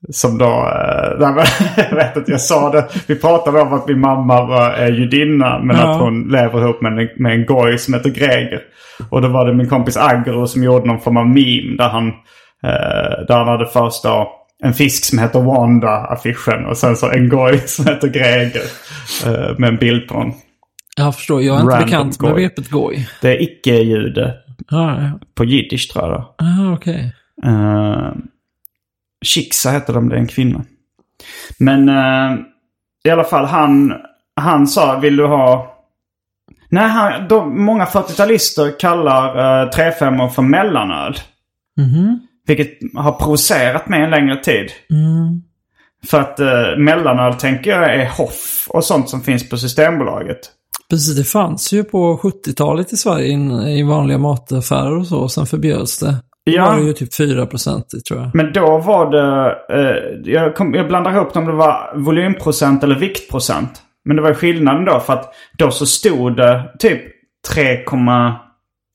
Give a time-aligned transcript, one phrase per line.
[0.10, 1.46] Som då, eh, nej, men,
[1.78, 5.60] jag vet att jag sa det, vi pratade om att min mamma var eh, judinna
[5.60, 5.92] men Ja.
[5.92, 8.62] att hon lever ihop med en, med en goj som heter Greger.
[9.10, 12.08] Och då var det min kompis Agro som gjorde någon form av meme där han,
[12.64, 16.66] eh, där han hade först då en fisk som heter Wanda, affischen.
[16.66, 18.64] Och sen så en goj som heter Greger.
[19.26, 20.34] Eh, med en bild på honom.
[20.98, 21.42] Jag förstår.
[21.42, 23.10] Jag är inte Random bekant med begreppet goj.
[23.22, 24.34] Det är icke-jude
[24.70, 25.20] Ja, ja.
[25.36, 26.14] på jiddisch tror jag.
[26.14, 26.36] då.
[26.38, 27.14] Ah, okej.
[27.46, 28.12] Uh,
[29.26, 30.62] Shixa heter de, det är en kvinna.
[31.60, 32.38] Men eh,
[33.04, 33.94] i alla fall han,
[34.36, 35.72] han sa, vill du ha...
[36.70, 41.16] Nej, han, de, många 40-talister kallar uh, 3-5 för mellanöl.
[41.78, 42.20] Mhm.
[42.48, 44.72] Vilket har provocerat mig en längre tid.
[44.92, 45.42] Mm.
[46.08, 50.40] För att uh, mellanöl tänker jag är Hoff och sånt som finns på Systembolaget.
[50.90, 53.38] Precis, det fanns ju på 70-talet i Sverige
[53.80, 55.18] i vanliga mataffärer och så.
[55.20, 56.16] Och sen förbjöds det.
[56.46, 56.66] Då Ja.
[56.70, 58.36] var det ju typ 4% i, tror jag.
[58.36, 59.56] Men då var det...
[59.80, 63.82] Eh, jag, kom, jag blandar ihop om det var volymprocent eller viktprocent.
[64.06, 67.02] Men det var skillnaden då för att då så stod det typ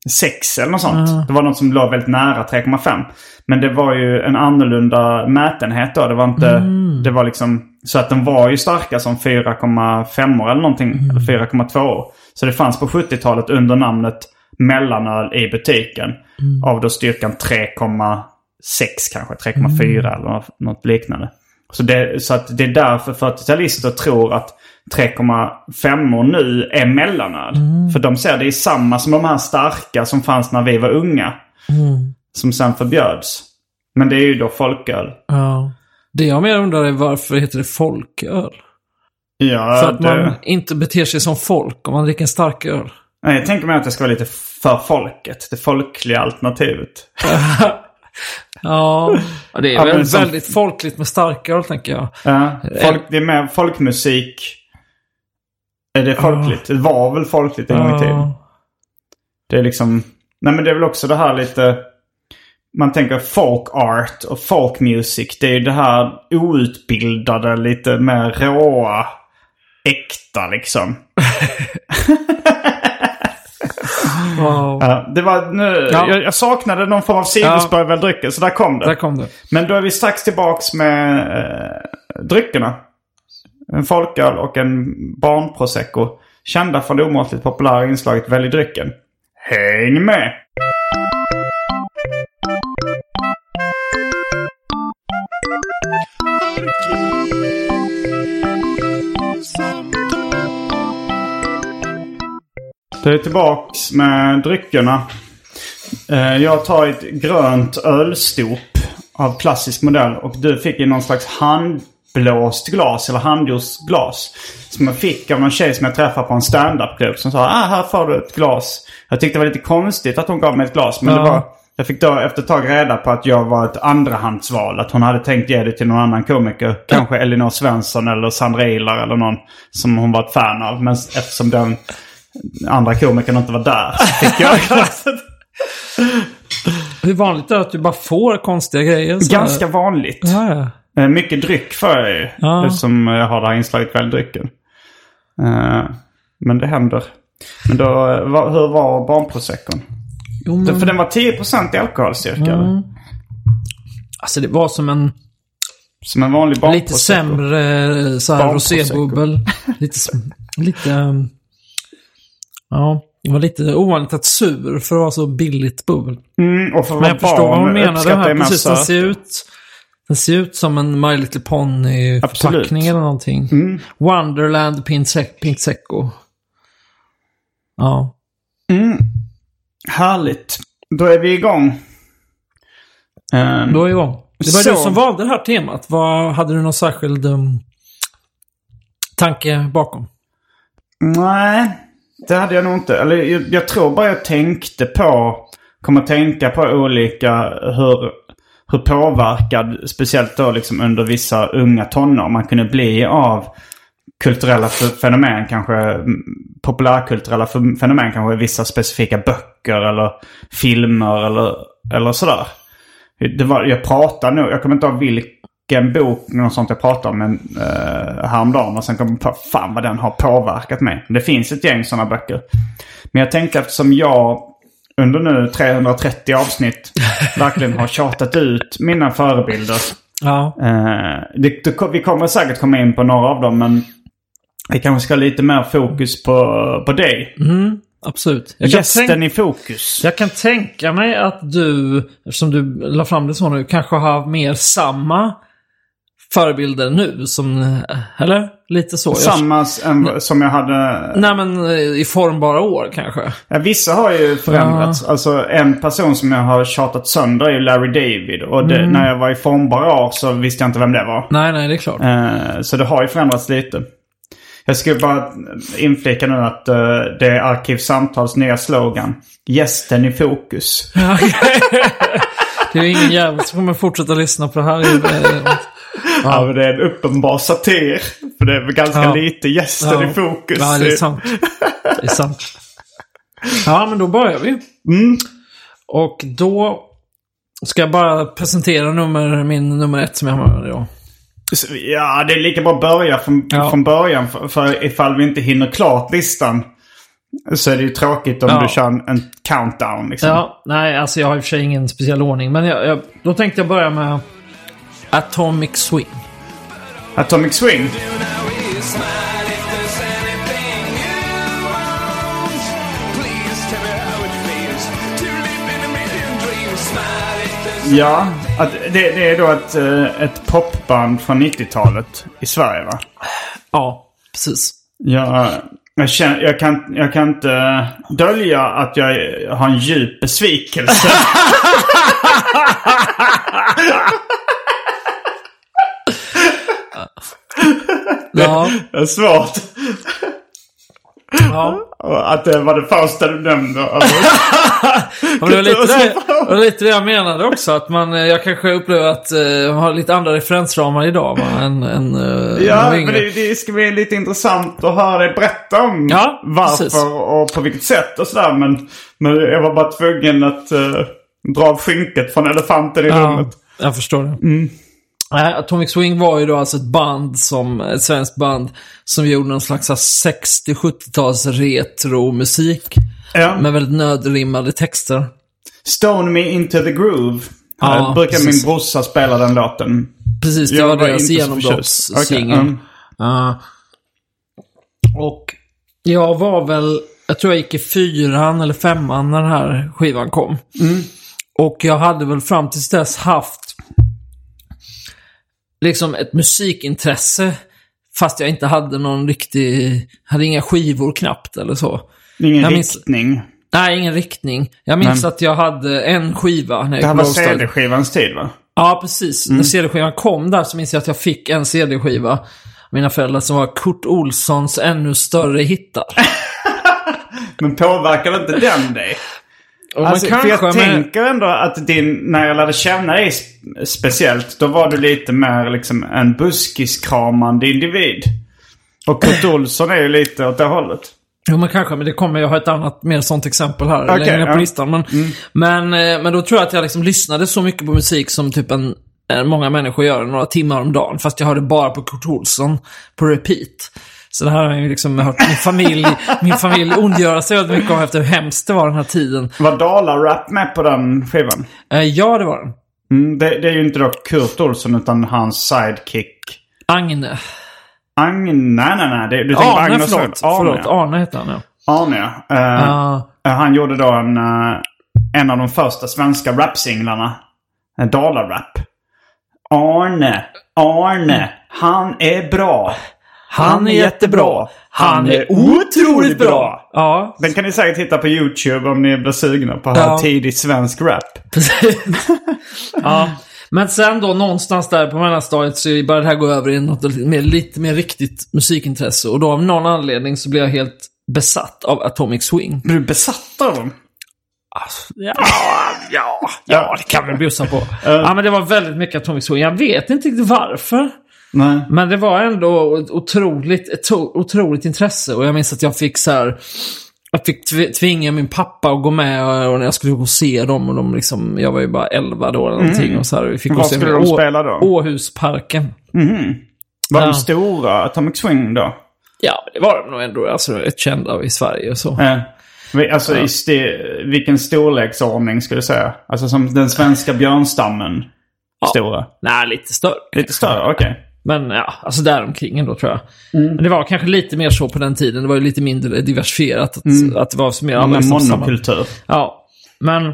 [0.09, 1.09] 3,6 eller något sånt.
[1.11, 1.25] Ja.
[1.29, 3.05] Det var något som låg väldigt nära 3,5.
[3.47, 6.09] Men det var ju en annorlunda mätenhet då.
[6.09, 6.59] Det var inte...
[7.05, 7.63] Det var liksom...
[7.85, 10.91] Så att den var ju starka som 4,5 eller någonting.
[11.11, 12.05] Eller 4,2.
[12.35, 14.19] Så det fanns på 70-talet under namnet
[14.59, 16.11] mellanöl i butiken.
[16.67, 18.23] Av då styrkan 3,6
[19.13, 19.35] kanske.
[19.35, 21.31] 3,4 eller något- något liknande.
[21.73, 24.49] Så, det, så att det är därför 40-talister tror att
[24.97, 27.55] 3,5 nu är mellanöl.
[27.93, 30.91] För de ser det är samma som de här starka som fanns när vi var
[30.91, 31.33] unga.
[32.33, 33.43] Som sen förbjöds.
[33.95, 35.07] Men det är ju då folköl.
[35.29, 35.73] Ja.
[36.13, 38.51] Det jag mer undrar är varför heter det folköl?
[39.37, 42.65] Ja, För att det, man inte beter sig som folk om man dricker en stark
[42.65, 42.91] öl.
[43.27, 44.25] nej, jag tänker mig att det ska vara lite
[44.63, 45.49] för folket.
[45.51, 46.91] Det folkliga alternativet.
[48.63, 49.19] Ja,
[49.63, 52.09] det är Ja, väl men som- väldigt folkligt med starköl tänker jag.
[52.25, 52.51] Ja,
[52.83, 54.57] folk, det är mer folkmusik.
[55.99, 56.67] Är det folkligt?
[56.67, 58.17] Det var väl folkligt en gång i tiden.
[58.17, 58.47] Ja.
[59.49, 60.03] Det är liksom...
[60.41, 61.77] Nej men det är väl också det här lite...
[62.79, 65.39] Man tänker folk art och folk music.
[65.41, 69.07] Det är ju det här outbildade, lite mer råa,
[69.85, 70.97] äkta liksom.
[74.39, 74.79] Wow.
[74.83, 76.09] Ja, det var nu, Ja.
[76.09, 78.87] jag, jag saknade någon form av sidospår väl drycken, så där kom det.
[78.87, 79.27] Där kom det.
[79.51, 82.75] Men då är vi strax tillbaks med eh, dryckerna.
[83.73, 86.09] En folköl och en barnprosecco.
[86.45, 88.93] Kända från det omåttligt populära inslaget Välj drycken.
[89.35, 90.33] Häng med!
[103.05, 105.03] Då är tillbaks med dryckerna.
[106.09, 108.59] Eh, jag tar ett grönt ölstop
[109.13, 110.17] av klassisk modell.
[110.17, 111.83] Och du fick i någon slags hand
[112.15, 114.33] handblåst glas eller handgjort glas.
[114.71, 117.19] Som jag fick av någon tjej som jag träffade på en standup-klubb.
[117.19, 118.87] Som sa ah, här får du ett glas.
[119.09, 121.03] Jag tyckte det var lite konstigt att hon gav mig ett glas.
[121.03, 121.23] Men Ja.
[121.23, 121.43] det var,
[121.77, 124.81] jag fick då efter ett tag reda på att jag var ett andrahandsval.
[124.81, 126.77] Att hon hade tänkt ge det till någon annan komiker.
[126.89, 129.37] Kanske Elinor Svensson eller Sandra Ilar eller någon
[129.71, 130.83] som hon var ett fan av.
[130.83, 131.77] Men eftersom den
[132.69, 135.15] andra komikern inte var där så fick jag glaset.
[137.03, 139.31] Hur vanligt är det att du bara får konstiga grejer?
[139.31, 140.21] Ganska vanligt.
[140.23, 140.67] Ja, ja.
[141.01, 142.29] Eh, Mycket dryck för jag ju.
[142.39, 142.67] Ja.
[142.67, 144.49] Eftersom jag har det här inslaget kvällsdrycken.
[145.43, 145.85] Eh,
[146.41, 147.05] Men det händer.
[147.69, 149.83] Men då, eh, hur var barnproseccon?
[150.45, 152.43] Jo, men, För den var 10% i alkoholstyrka.
[152.53, 152.83] eller?
[154.19, 155.13] alltså det var som en
[156.07, 156.97] Som en vanlig lite barnprosecco.
[156.99, 159.39] sämre så här rosébubbel.
[159.79, 159.99] lite,
[160.57, 160.91] lite...
[160.91, 161.29] um,
[162.71, 166.17] Ja, det var lite ovanligt att sur för att vara så billigt bubbel.
[166.39, 168.35] Mm, och för Men jag förstår vad barn hon menade uppskattar här.
[168.37, 169.47] Precis, den ser ut...
[170.11, 172.55] Den ser ut som en My Little Pony Absolut.
[172.55, 173.49] förpackning eller någonting.
[173.53, 173.81] Mm.
[173.99, 174.85] Wonderland
[175.59, 176.09] Secco.
[177.77, 178.17] Ja.
[178.73, 178.99] Mm.
[179.89, 180.59] Härligt.
[180.99, 181.81] Då är vi igång.
[183.33, 184.23] Um, Då är vi igång.
[184.39, 184.71] Det var Så.
[184.71, 185.87] du som valde det här temat.
[185.89, 187.61] Vad, hade du någon särskild um,
[189.17, 190.07] tanke bakom?
[191.01, 191.79] Nej,
[192.29, 192.99] det hade jag nog inte.
[192.99, 195.37] Eller jag, jag tror bara jag tänkte på,
[195.81, 198.11] kom att tänka på olika hur,
[198.71, 203.45] hur påverkad, speciellt då liksom under vissa unga tonår, man kunde bli av
[204.25, 206.23] kulturella fenomen, kanske mm,
[206.63, 207.47] populärkulturella
[207.81, 210.11] fenomen, kanske vissa specifika böcker eller
[210.53, 211.55] filmer eller,
[211.95, 212.47] eller sådär.
[213.39, 217.09] Det var, jag pratade nog, jag kommer inte ihåg vilken bok, något sånt jag pratade
[217.09, 218.77] om men, eh, häromdagen.
[218.77, 221.05] Och sen kom jag på, fan vad den har påverkat mig.
[221.09, 222.41] Det finns ett gäng sådana böcker.
[223.13, 224.50] Men jag tänkte eftersom jag
[225.01, 226.93] under nu 330 avsnitt
[227.39, 229.77] verkligen har tjatat ut mina förebilder.
[230.23, 230.57] Ja.
[230.61, 233.85] Eh, det, det, vi kommer säkert komma in på några av dem men
[234.69, 236.33] vi kanske ska ha lite mer fokus på,
[236.87, 237.37] på dig.
[238.07, 238.57] Absolut.
[238.59, 240.01] Jag Gästen i fokus.
[240.05, 244.27] jag kan tänka mig att du, eftersom du la fram det så nu, kanske har
[244.27, 245.35] mer samma
[246.35, 247.77] förebilder nu som,
[248.19, 248.49] eller?
[248.69, 249.11] Lite så.
[249.11, 251.13] Jag, Samma än, som jag hade...
[251.21, 253.21] nej men eh, i formbara år kanske.
[253.49, 255.05] Ja, vissa har ju förändrats.
[255.05, 258.43] Alltså en person som jag har tjatat sönder är Larry David.
[258.43, 258.91] Och det, Mm.
[258.91, 261.27] när jag var i formbara år så visste jag inte vem det var.
[261.31, 262.01] Nej, nej, det är klart.
[262.01, 263.83] Eh, så det har ju förändrats lite.
[264.65, 265.33] Jag skulle bara
[265.79, 266.75] inflika nu att eh,
[267.21, 269.15] det är Arkivsamtals nya slogan.
[269.47, 270.93] Gästen i fokus.
[272.73, 274.81] Det är ingen jävel som kommer fortsätta lyssna på det här.
[274.81, 275.57] Eh,
[276.25, 276.45] Ja.
[276.47, 277.99] men det är en uppenbar satir.
[278.39, 279.15] För det är väl ganska Ja.
[279.15, 280.11] lite gästen Ja.
[280.11, 280.59] i fokus.
[280.61, 281.21] Ja, det är sant.
[281.83, 282.43] Det är sant.
[283.67, 284.49] Ja, men då börjar vi.
[284.49, 285.19] Mm.
[285.87, 286.85] Och då
[287.67, 290.85] ska jag bara presentera nummer, min nummer ett som jag har idag.
[291.71, 293.71] Ja, det är lika bra att börja från, Ja.
[293.71, 294.29] från början.
[294.29, 296.65] För, för ifall vi inte hinner klart listan.
[297.55, 298.61] Så är det ju tråkigt om Ja.
[298.63, 300.29] du kör en, en countdown liksom.
[300.29, 302.53] Ja, nej, alltså jag har i och för sig ingen speciell ordning.
[302.53, 304.19] Men jag, jag, då tänkte jag börja med
[305.11, 306.07] Atomic Swing.
[307.15, 307.89] Atomic Swing.
[317.91, 318.27] Ja,
[318.59, 322.99] att det, det är då ett, eh, ett popband från 90-talet i Sverige va?
[323.71, 324.73] Ja, precis.
[324.99, 325.49] Jag,
[325.95, 329.07] jag, känner, jag, kan, jag kan inte dölja att jag
[329.57, 331.09] har en djup besvikelse.
[338.33, 339.55] Ja, Det är svårt.
[341.53, 341.87] Ja.
[342.25, 343.81] Att det var det första du nämnde.
[345.41, 346.15] Det, var lite det,
[346.49, 347.73] det var lite det jag menade också.
[347.73, 351.61] Att man, eh, jag kanske upplever att uh, man har lite andra referensramar idag va,
[351.65, 355.83] än, än uh, Ja, men det, det ska bli lite intressant att höra dig berätta
[355.83, 357.05] om Ja, varför precis.
[357.05, 358.53] och på vilket sätt och sådär.
[358.53, 360.79] Men, men jag var bara tvungen att eh,
[361.55, 363.49] dra av skynket från elefanten i Ja, rummet.
[363.79, 364.37] jag förstår det.
[364.41, 364.71] Nej,
[365.31, 368.69] Atomic Swing var ju då alltså ett band som, ett svenskt band
[369.05, 369.91] som gjorde någon slags
[370.27, 372.95] 60-70-tals retro-musik.
[373.35, 373.61] Ja.
[373.61, 375.27] Med väldigt nödrimmade texter.
[375.85, 377.41] Stone Me Into The Groove.
[377.81, 378.65] Ja, Ja, brukar precis.
[378.65, 380.09] min brorsa spela den låten.
[380.43, 382.11] Precis, det Jag var var deras inte så förtjust.
[382.11, 382.59] Okej, genombrottssingel.
[382.59, 382.79] mm.
[383.19, 383.61] Ja.
[385.19, 385.55] Och
[386.03, 390.31] jag var väl, jag tror jag gick i fyran eller femman när den här skivan
[390.31, 390.57] kom.
[390.81, 391.03] Mm.
[391.59, 393.70] Och jag hade väl fram tills dess haft
[395.81, 397.53] liksom ett musikintresse.
[398.19, 402.01] Fast jag inte hade någon riktig, hade inga skivor knappt eller så.
[402.39, 403.43] Ingen minns- riktning.
[403.73, 404.71] Nej, ingen riktning.
[404.85, 407.45] Jag minns Men- att jag hade en skiva när Det jag här gick var.
[407.45, 408.51] CD-skivans tid va?
[408.77, 409.51] Ja, precis.
[409.51, 412.39] När CD-skivan kom där så minns jag att jag fick en CD-skiva.
[412.93, 416.05] Mina föräldrar som var Kurt Olssons ännu större hittar.
[417.61, 419.17] Men påverkar inte den dig?
[419.97, 423.13] Och Alltså, man för jag kanske med- tänker ändå att din, när jag lärde känna
[423.13, 428.23] dig sp- speciellt, då var du lite mer liksom en buskiskramande individ.
[429.07, 431.01] Och Kurt Olsson är ju lite åt det hållet.
[431.51, 434.19] Jo men kanske, men det kommer, jag har ett annat mer sånt exempel här Okej,
[434.19, 434.57] längre ner på ja.
[434.57, 434.91] listan.
[434.91, 435.05] Men,
[435.53, 438.53] men, eh, men då tror jag att jag liksom lyssnade så mycket på musik som
[438.53, 438.95] typ en,
[439.33, 441.19] en många människor gör några timmar om dagen.
[441.19, 442.79] Fast jag hörde bara på Kurt Olsson
[443.17, 443.93] på repeat.
[444.33, 446.07] Så det här har jag liksom hört min familj,
[446.43, 449.51] min familj ondgöra sig väldigt mycket om efter hur hemskt det var den här tiden.
[449.59, 451.67] Var Dala-rap med på den skivan?
[451.93, 452.73] Eh, ja, det var den.
[453.11, 456.37] Mm, det, det är ju inte då Kurt Olsson utan hans sidekick.
[456.87, 457.39] Agne.
[458.21, 459.29] Agne, nej nej nej.
[459.29, 460.41] Det, du tänker Arne, Agnes förlåt.
[460.45, 460.57] Arne.
[460.57, 461.61] Förlåt, Arne heter han ja.
[461.95, 462.33] Arne ja.
[463.45, 463.51] Ja.
[463.51, 464.81] eh, han gjorde då en, eh,
[465.41, 467.35] en av de första svenska rapsinglarna.
[467.99, 468.79] En Dala-rap.
[469.71, 470.45] Arne,
[470.77, 472.95] Arne, han är bra.
[473.53, 474.69] Han är jättebra.
[474.91, 476.91] Han är otroligt bra.
[476.93, 480.07] Ja, Den kan ni säkert hitta på YouTube om ni blir sugna på att höra
[480.11, 480.19] Ja.
[480.19, 481.51] tidig svensk rap.
[481.53, 481.97] Precis.
[483.03, 483.31] ja.
[483.71, 487.05] Men sen då någonstans där på mellanstadiet så började det här gå över i något
[487.05, 489.29] lite mer, lite mer riktigt musikintresse.
[489.29, 492.81] Och då av någon anledning så blev jag helt besatt av Atomic Swing.
[492.85, 493.93] Blir du besatt av dem?
[494.81, 495.33] Alltså, ja,
[496.11, 497.83] ja, ja, det kan vi bjussa på.
[498.05, 499.63] Ja, men det var väldigt mycket Atomic Swing.
[499.63, 501.11] Jag vet inte riktigt varför.
[501.53, 501.81] Nej.
[501.91, 505.35] Men det var ändå ett otroligt, ett otroligt intresse.
[505.35, 506.59] Och jag minns att jag fick så här...
[507.33, 510.29] Jag fick tv- tvinga min pappa att gå med och när jag skulle gå och
[510.29, 510.89] se dem.
[510.89, 513.19] Och de liksom, jag var ju bara 11 då eller någonting.
[513.19, 514.79] Och så här, vi fick gå Var och se skulle de spela då?
[514.83, 515.95] Åhusparken.
[517.11, 517.27] Var Ja.
[517.27, 518.97] de stora Atomic Swing då?
[519.41, 520.47] Ja, det var de nog ändå.
[520.49, 522.19] Alltså rätt kända i Sverige och så.
[522.95, 526.15] Vi- alltså i sti- vilken storleksordning skulle du säga?
[526.29, 528.25] Alltså som den svenska björnstammen
[528.91, 529.27] stora?
[529.43, 530.15] Nej, lite större.
[530.37, 531.27] Lite större, okej.
[531.43, 533.21] Men ja, alltså däromkring ändå tror jag.
[533.61, 533.75] Mm.
[533.75, 535.43] Men det var kanske lite mer så på den tiden.
[535.43, 536.97] Det var ju lite mindre diversifierat.
[536.97, 539.07] Att, att det var mer alla monokultur.
[539.27, 539.67] Ja,
[540.01, 540.33] men...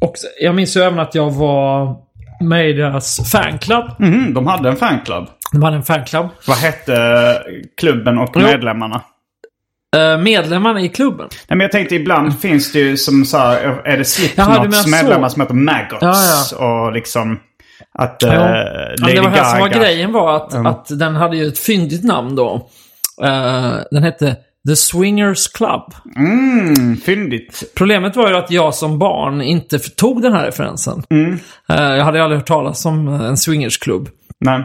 [0.00, 1.96] Och jag minns ju även att jag var
[2.40, 3.84] med i deras fanclub.
[3.98, 5.26] Mhm, de hade en fanclub.
[5.52, 6.26] De hade en fanclub.
[6.46, 7.42] Vad hette
[7.80, 8.40] klubben och Jo.
[8.42, 9.02] medlemmarna?
[9.96, 11.28] Eh, medlemmarna i klubben.
[11.30, 14.90] Nej, men jag tänkte ibland finns det ju som så här, är det Slipknots så.
[14.90, 16.52] medlemmar som heter Maggots?
[16.52, 17.38] Ja, Och liksom
[17.94, 18.28] att Ja.
[18.28, 18.44] uh, Ja,
[19.00, 22.04] Lady det var här som var grejen var att, att den hade ju ett fyndigt
[22.04, 22.68] namn då.
[23.22, 24.36] Eh, den hette
[24.68, 25.82] The Swingers Club.
[26.16, 27.72] Mm, fyndigt.
[27.76, 31.02] Problemet var ju att jag som barn inte tog den här referensen.
[31.68, 34.08] Eh, jag hade aldrig hört talas om en swingersklubb.
[34.40, 34.64] Nej.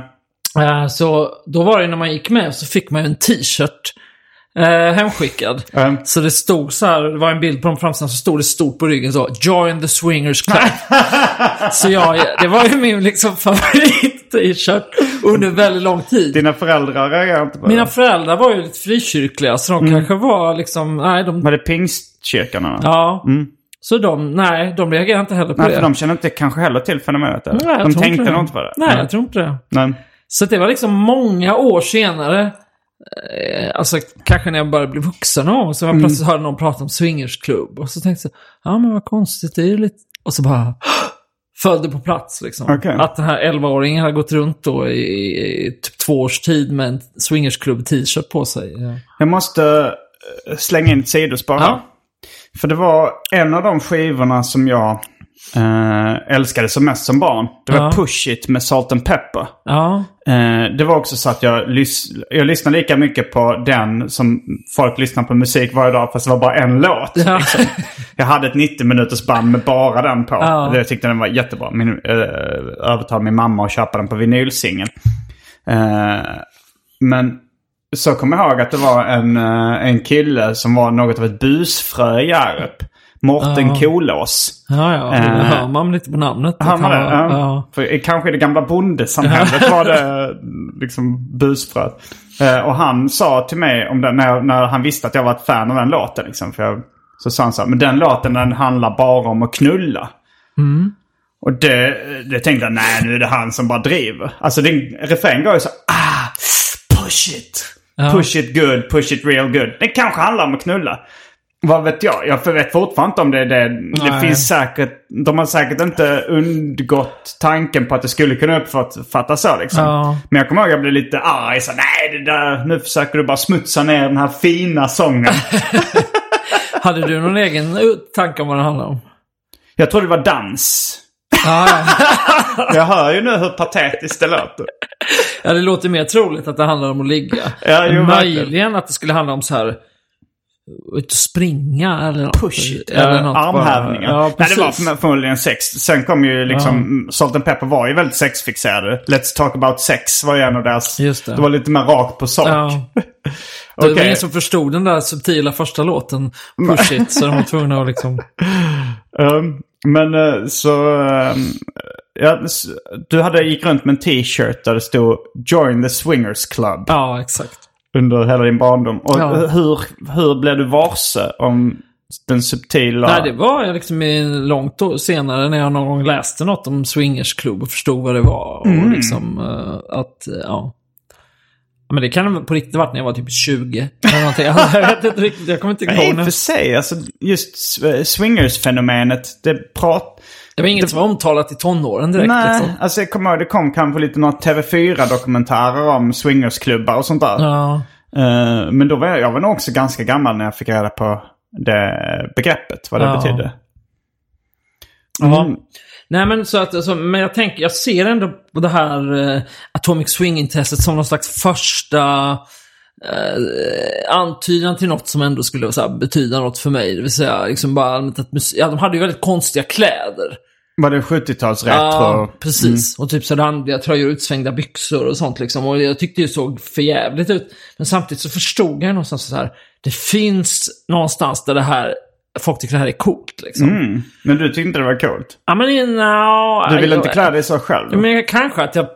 [0.60, 3.94] Eh, Så då var det när man gick med så fick man ju en t-shirt
[4.60, 5.64] eh, hemskickad.
[5.74, 5.98] Mm.
[6.04, 8.44] Så det stod så här, det var en bild på de framsidan, så stod det
[8.44, 10.58] stort på ryggen så Join the Swingers Club.
[11.72, 14.84] så jag, det var ju min liksom favorit-t-shirt
[15.24, 16.34] under väldigt lång tid.
[16.34, 17.92] Dina föräldrar reagerar inte på Mina det?
[17.92, 22.80] föräldrar var ju lite frikyrkliga, så de kanske var liksom, nej de, Var det pingstkyrkan?
[22.84, 23.26] ja.
[23.80, 25.76] Så de, nej, de reagerade inte heller på Nej, det.
[25.76, 27.48] för de känner inte kanske heller till fenomenet.
[27.48, 27.66] eller?
[27.66, 28.74] Nej, jag de tänkte nog inte på det.
[28.78, 29.56] Nej, jag tror inte det.
[29.70, 29.94] Nej.
[30.28, 32.52] Så det var liksom många år senare,
[33.74, 36.90] alltså kanske när jag började bli vuxen och så jag plötsligt hörde någon prata om
[36.90, 37.80] swingersklubb.
[37.80, 39.96] Och så tänkte jag, ja men vad konstigt, det är ju lite...
[40.24, 40.76] Och så bara
[41.64, 42.76] föll det på plats liksom.
[42.76, 42.96] Okej.
[43.00, 46.88] Att den här 11-åringen hade gått runt då i, i typ två års tid med
[46.88, 48.74] en swingersklubb-t-shirt på sig.
[48.78, 48.94] Ja.
[49.20, 49.94] Jag måste
[50.50, 51.56] eh, slänga in ett sidospår.
[51.56, 51.86] Ja.
[52.62, 55.00] För det var en av de skivorna som jag
[55.56, 57.48] eh, älskade som mest som barn.
[57.66, 57.92] Det var Ja.
[57.92, 59.48] Push It med Salt and Pepper.
[59.66, 60.04] Ja, Eh,
[60.78, 64.42] det var också så att jag, lys- jag lyssnade lika mycket på den som
[64.76, 67.12] folk lyssnar på musik varje dag fast det var bara en låt.
[67.16, 67.38] Ja.
[67.38, 67.66] Liksom.
[68.16, 70.36] Jag hade ett 90 minuters band med bara den på.
[70.36, 70.76] Ja.
[70.76, 71.72] Jag tyckte den var jättebra.
[71.72, 74.88] Min, eh, övertalade min mamma att köpa den på vinylsingel.
[75.68, 76.26] Eh,
[77.00, 77.40] men
[77.96, 81.26] så kommer jag ihåg att det var en, eh, en kille som var något av
[81.26, 82.84] ett busfrö i Hjärup.
[83.22, 83.76] Mårten Ja.
[83.76, 84.66] Kolås.
[84.70, 85.12] ja, ja.
[85.12, 86.56] det Eh, hör man lite på namnet.
[86.60, 86.98] Hör man det?
[86.98, 87.70] Ja.
[87.76, 90.30] För kanske i det gamla bondesamhället var det
[90.86, 91.94] liksom busfröet.
[92.42, 95.32] Eh, och han sa till mig om den, när, när han visste att jag var
[95.32, 96.26] ett fan av den låten.
[96.26, 96.82] Liksom, för jag,
[97.18, 100.10] så sa han så här, men den låten den handlar bara om att knulla.
[100.58, 100.92] Mm.
[101.42, 101.98] Och det,
[102.30, 104.34] det tänkte jag, nej nu är det han som bara driver.
[104.40, 106.28] Alltså din refräng går ju så, ah,
[106.96, 107.66] push it.
[107.96, 108.12] Ja.
[108.12, 109.70] Push it good, push it real good.
[109.80, 111.00] Det kanske handlar om att knulla.
[111.68, 112.28] Vad vet jag?
[112.28, 113.70] Jag vet fortfarande inte om det är det.
[113.70, 114.22] Det Nej.
[114.22, 114.92] finns säkert,
[115.26, 119.84] de har säkert inte undgått tanken på att det skulle kunna uppfattas så liksom.
[119.84, 120.18] Ja.
[120.30, 121.62] Men jag kommer ihåg att jag blev lite arg.
[121.62, 125.34] Så, nej, det där, nu försöker du bara smutsa ner den här fina sången.
[126.82, 127.78] Hade du någon egen
[128.16, 129.00] tanke om vad det handlar om?
[129.76, 130.98] jag tror det var dans.
[131.46, 132.70] Ja, ja.
[132.74, 134.66] Jag hör ju nu hur patetiskt det låter.
[135.44, 137.44] ja, det låter mer troligt att det handlar om att ligga.
[137.62, 138.44] Ja, jo, Men verkligen.
[138.44, 139.76] Möjligen att det skulle handla om så här...
[140.94, 142.40] Ut och springa eller något.
[142.40, 142.90] Push it.
[142.90, 143.44] Eller eh, något bara.
[143.44, 144.10] armhävningar.
[144.10, 145.66] Ja, Nej, det var förmodligen sex.
[145.66, 149.04] Sen kom ju liksom, Salt and Pepper var ju väldigt sexfixerade.
[149.08, 151.00] Let's talk about sex var ju en av deras.
[151.00, 151.36] Just det.
[151.36, 152.48] det var lite mer rakt på sak.
[152.48, 152.90] Ja.
[153.78, 156.32] Det var ingen som förstod den där subtila första låten,
[156.68, 158.22] Push It, så de var tvungna att liksom...
[159.20, 161.00] Um, men eh, så...
[161.00, 161.46] ehm,
[162.20, 162.40] ja,
[163.10, 167.22] du hade gick runt med en t-shirt där det stod Join the Swingers Club Ja,
[167.22, 167.65] exakt.
[167.96, 168.98] Under hela din barndom.
[168.98, 169.36] Och Ja.
[169.36, 169.80] hur,
[170.16, 171.78] hur blev du varse om
[172.28, 173.08] den subtila...
[173.08, 174.02] Nej, det var liksom
[174.48, 178.60] långt senare när jag någon gång läste något om swingersklubb och förstod vad det var.
[178.60, 180.74] Och liksom eh, att, eh, ja.
[181.94, 183.90] Men det kan på riktigt varit när jag var typ 20.
[184.14, 184.44] Eller
[184.80, 186.18] jag vet inte riktigt, jag kommer inte Nej, ihåg.
[186.18, 186.76] i och för sig.
[186.76, 187.56] Alltså, just
[188.04, 189.28] swingers-fenomenet.
[189.44, 190.22] Det prat...
[190.56, 192.28] Det var inget som var omtalat i tonåren direkt.
[192.28, 192.76] Nej, Liksom.
[192.80, 197.40] alltså jag kommer ihåg det kom kanske lite några TV4-dokumentärer om swingersklubbar och sånt där.
[197.40, 197.82] Ja.
[198.18, 200.90] Eh, men då var jag, jag var nog också ganska gammal när jag fick reda
[200.90, 201.24] på
[201.66, 201.92] det
[202.36, 203.16] begreppet, vad det Ja.
[203.16, 203.52] betydde.
[205.24, 205.56] Mm.
[206.08, 209.42] Nej men så att, alltså, men jag tänker, jag ser ändå på det här eh,
[209.72, 212.38] Atomic Swing-intresset som någon slags första
[213.04, 216.96] eh, antydan till något som ändå skulle så här, betyda något för mig.
[216.96, 220.38] Det vill säga, liksom bara allmänt att ja, de hade ju väldigt konstiga kläder.
[220.78, 221.68] Var det 70-talsretro?
[221.68, 223.00] Ja, precis.
[223.00, 225.66] Och typ så randiga tröjor, utsvängda byxor och sånt liksom.
[225.66, 227.56] Och jag tyckte det såg för jävligt ut.
[227.78, 231.96] Men samtidigt så förstod jag någonstans så här, det finns någonstans där det här,
[232.40, 233.70] folk tycker det här är coolt liksom.
[233.70, 234.02] Mm.
[234.24, 235.28] Men du tyckte inte det var coolt?
[235.46, 237.98] Ja men no, Du ville inte klä dig så själv?
[237.98, 238.88] Men jag, kanske att jag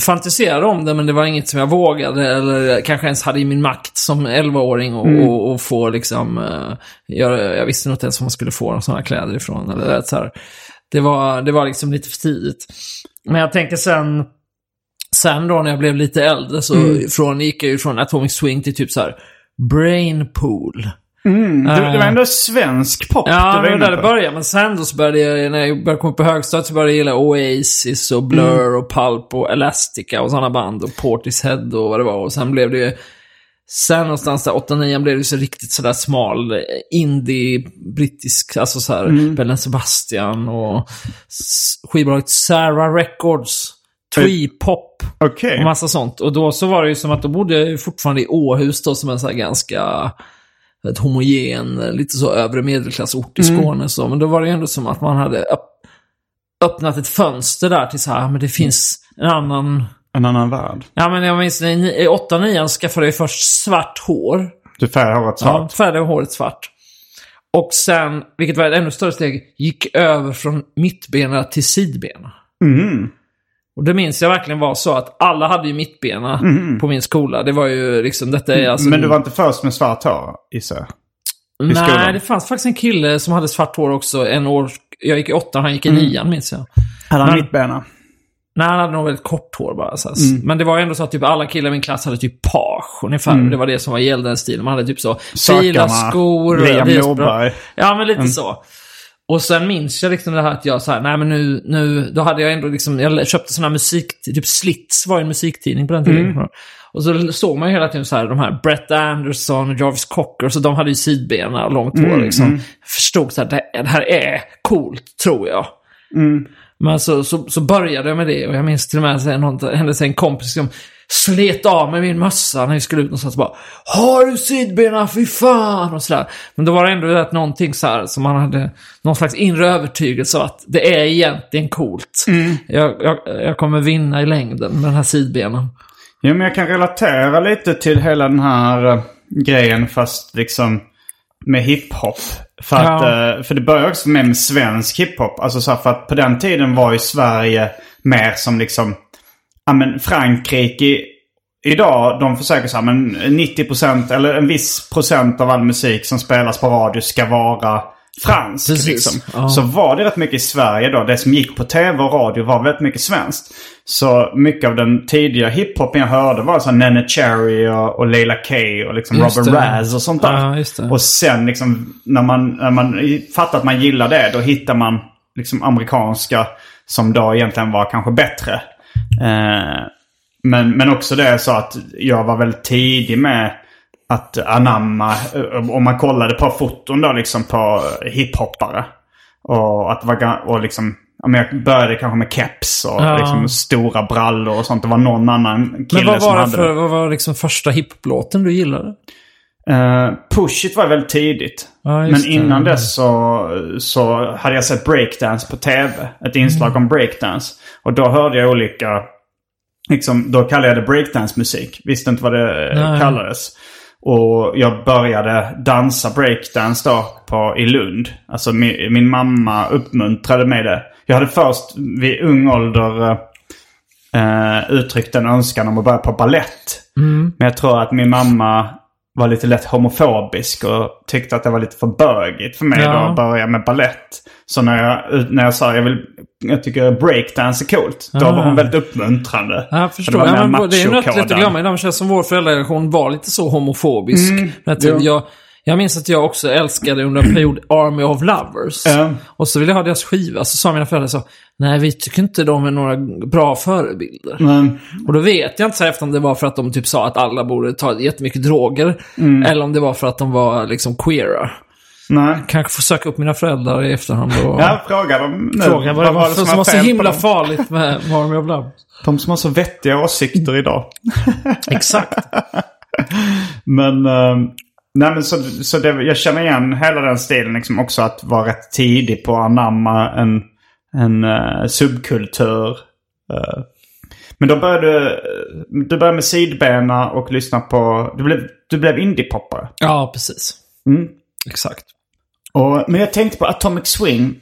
[0.00, 3.44] fantiserade om det, men det var inget som jag vågade eller kanske ens hade i
[3.44, 5.28] min makt som 11-åring och, Mm.
[5.28, 6.38] och, och få liksom...
[6.38, 6.74] Uh,
[7.06, 9.70] jag, jag visste inte ens var man skulle få sådana kläder ifrån.
[9.70, 10.30] Eller, så här.
[10.90, 12.66] Det, var, det var liksom lite för tidigt.
[13.28, 14.24] Men jag tänker sen...
[15.16, 17.08] Sen då när jag blev lite äldre så Mm.
[17.08, 19.14] från, gick jag ju från Atomic Swing till typ så här
[19.70, 20.88] Brainpool.
[21.28, 21.64] Mm.
[21.64, 22.08] Det, det var Eh.
[22.08, 24.30] ändå svensk pop Ja, det var där det började.
[24.34, 26.96] Men sen då så började jag, när jag började komma på högstadiet så började jag
[26.98, 32.00] gilla Oasis och Blur och Pulp och Elastica och sådana band och Portishead och vad
[32.00, 32.16] det var.
[32.18, 32.92] Och sen blev det ju...
[33.70, 36.58] Sen någonstans där 8-9 blev det ju så riktigt sådär smal eh,
[36.90, 37.64] indie,
[37.96, 40.88] brittisk, alltså så här Bellen Sebastian och
[41.88, 43.72] skivbolaget Sarah Records,
[44.14, 45.58] Twee Pop Okej.
[45.58, 46.20] och massa sånt.
[46.20, 48.82] Och då så var det ju som att då bodde jag ju fortfarande i Åhus
[48.82, 50.12] då som en så här ganska
[50.88, 53.88] ett homogen, lite så övre medelklassort i Skåne.
[53.88, 54.08] Så.
[54.08, 55.70] Men då var det ändå som att man hade öpp
[56.64, 59.84] öppnat ett fönster där till så här, men det finns en annan...
[60.16, 60.84] En annan värld.
[60.94, 64.50] Ja men jag minns i i 8-9 skaffade jag först svart hår.
[64.78, 65.72] Du färgade håret Ja, svart.
[65.72, 66.70] färgade håret svart.
[67.56, 72.32] Och sen, vilket var ett ännu större steg, gick över från mittbena till sidbena.
[72.64, 73.10] Mm.
[73.76, 76.40] Och det minns jag verkligen var så att alla hade ju mittbena
[76.80, 77.42] på min skola.
[77.42, 78.88] Det var ju liksom, detta är alltså...
[78.88, 80.86] Men du var inte först med svart hår, gissar jag?
[81.66, 82.14] Nej, skolan?
[82.14, 84.28] det fanns faktiskt en kille som hade svart hår också.
[84.28, 86.02] En år, jag gick i åttan, han gick i Mm.
[86.04, 86.66] nian minns jag.
[87.08, 87.84] Hade han mittbena?
[88.56, 89.96] Nej, han hade nog väldigt kort hår bara.
[89.96, 90.08] Så.
[90.08, 90.46] Mm.
[90.46, 93.04] Men det var ändå så att typ alla killar i min klass hade typ page
[93.04, 93.36] ungefär.
[93.36, 94.64] Det var det som var gällde den stilen.
[94.64, 95.16] Man hade typ så
[95.48, 96.56] fila skor.
[96.58, 97.46] Liam Norberg.
[97.46, 97.54] Mm.
[97.74, 98.64] Ja, men lite så.
[99.28, 102.10] Och sen minns jag liksom det här att jag så här, nej men nu, nu,
[102.10, 105.88] då hade jag ändå liksom, jag köpte sådana musik, typ Slits var ju en musiktidning
[105.88, 106.30] på den tiden.
[106.30, 106.48] Mm.
[106.92, 110.04] Och så såg man ju hela tiden så här, de här Brett Anderson och Jarvis
[110.04, 112.50] Cocker, så de hade ju sidbena och långt hår Mm, liksom.
[112.50, 115.66] Jag förstod så här, det, det här är coolt, tror jag.
[116.14, 116.46] Mm.
[116.80, 119.24] Men så, så, så började jag med det och jag minns till och med att
[119.24, 120.68] det någon- en kompis som
[121.08, 123.52] slet av mig min mössa när vi skulle ut någonstans och bara
[123.84, 125.08] Har du sidbena?
[125.08, 125.94] Fy fan!
[125.94, 126.26] Och sådär.
[126.54, 128.70] Men då var det ändå rätt någonting så här som man hade
[129.04, 132.24] någon slags inre övertygelse av att det är egentligen coolt.
[132.68, 135.66] Jag, jag, jag kommer vinna i längden med den här sidbenen.
[136.22, 139.00] Jo, men jag kan relatera lite till hela den här eh,
[139.44, 140.80] grejen fast liksom
[141.46, 142.18] med hiphop.
[142.64, 143.36] För, att, Ja.
[143.36, 145.40] eh, för det började också med, med svensk hiphop.
[145.40, 147.70] Alltså så här, för att på den tiden var ju Sverige
[148.02, 148.94] mer som liksom,
[149.66, 150.98] ja men Frankrike
[151.66, 156.18] idag, de försöker så här, men 90% eller en viss procent av all musik som
[156.18, 157.84] spelas på radio ska vara
[158.22, 158.68] fransk.
[158.68, 159.20] Precis, Liksom.
[159.34, 159.48] ja.
[159.48, 161.04] Så var det rätt mycket i Sverige då.
[161.04, 163.54] Det som gick på tv och radio var väldigt mycket svenskt.
[163.84, 168.34] Så mycket av den tidiga hiphopen jag hörde var så Nene Cherry och, och Leila
[168.48, 168.54] K
[168.88, 169.54] och liksom Just Robert.
[169.54, 170.64] Raz och sånt där.
[170.78, 170.90] Ja.
[170.90, 173.00] Och sen liksom när man, när man
[173.36, 174.98] fattar att man gillar det, då hittar man
[175.36, 176.46] liksom amerikanska
[176.86, 178.52] som då egentligen var kanske bättre.
[179.20, 179.82] Eh,
[180.42, 183.54] men, men också det så att jag var väldigt tidig med
[184.08, 188.84] att anamma, eh, om man kollade på foton då liksom på hiphoppare.
[189.48, 193.02] Och att det var, ga- och liksom, ja, men jag började kanske med keps och
[193.04, 193.16] Ja.
[193.16, 194.82] liksom stora brallor och sånt.
[194.82, 197.34] Det var någon annan Men kille vad som var det hade för, vad var liksom
[197.34, 198.94] första hiphop-låten du gillade?
[199.70, 201.68] Uh, Push It var väldigt tidigt.
[201.82, 202.30] Ja, Men just det.
[202.32, 205.92] innan dess så, så hade jag sett breakdance på tv.
[206.28, 206.82] Ett inslag Mm.
[206.82, 207.54] om breakdance.
[207.84, 209.02] Och då hörde jag olika...
[209.90, 211.80] Liksom, då kallade jag det breakdance-musik.
[211.84, 213.00] Visste inte vad det Nej.
[213.00, 213.48] kallades.
[214.04, 218.08] Och jag började dansa breakdance då på, i Lund.
[218.28, 220.82] Alltså min, min mamma uppmuntrade mig det.
[221.06, 223.10] Jag hade först vid ung ålder
[224.14, 226.82] eh, uttryckt en önskan om att börja på ballett.
[226.96, 227.32] Mm.
[227.38, 228.68] Men jag tror att min mamma
[229.14, 232.92] var lite lätt homofobisk och tyckte att det var lite för bögigt för mig Ja.
[232.92, 234.08] då att börja med ballett.
[234.46, 235.96] Så när jag, när jag sa jag vill,
[236.44, 238.10] jag tycker breakdance är coolt.
[238.12, 238.32] Då Ah.
[238.32, 239.68] var hon väldigt uppmuntrande.
[239.70, 240.18] Ja, jag För förstår.
[240.18, 241.62] det Ja, men det är ju något lätt att glömma.
[241.62, 244.32] Det känns som vår föräldrageneration var lite så homofobisk.
[244.32, 245.22] Mm, Men jag,
[245.64, 248.82] jag minns att jag också älskade under en period Army of Lovers.
[248.86, 249.10] Ja.
[249.26, 250.44] Och så ville jag ha deras skiva.
[250.44, 251.22] Så sa mina föräldrar så.
[251.58, 252.96] Nej, vi tycker inte de är några
[253.26, 254.36] bra förebilder.
[254.40, 256.86] Men, Och då vet jag inte så efter om det var för att de typ
[256.86, 259.00] sa att alla borde ta jättemycket droger.
[259.18, 259.42] Mm.
[259.42, 261.50] Eller om det var för att de var liksom queera.
[262.08, 262.36] nej.
[262.48, 265.62] Kanske få söka upp mina föräldrar i efterhand och Ja, fråga dem nu.
[265.64, 267.14] fråga vad det var som, var så himla dem?
[267.20, 268.72] farligt med Army of Lovers.
[269.04, 270.84] De som har så vettiga åsikter idag.
[271.70, 272.14] Exakt.
[273.64, 274.36] Men, eh,
[274.94, 278.48] nej, men så, så det, jag känner igen hela den stilen liksom också att vara
[278.48, 280.42] rätt tidig på att anamma en,
[280.92, 282.78] en eh, subkultur.
[283.32, 283.62] Eh,
[284.38, 285.22] men då började du,
[285.68, 289.68] du började med sidbena och lyssna på, du blev, du blev indiepoppare.
[289.76, 290.54] Ja, precis.
[290.86, 291.08] Mm.
[291.46, 291.84] Exakt.
[292.52, 294.40] Och, men jag tänkte på Atomic Swing.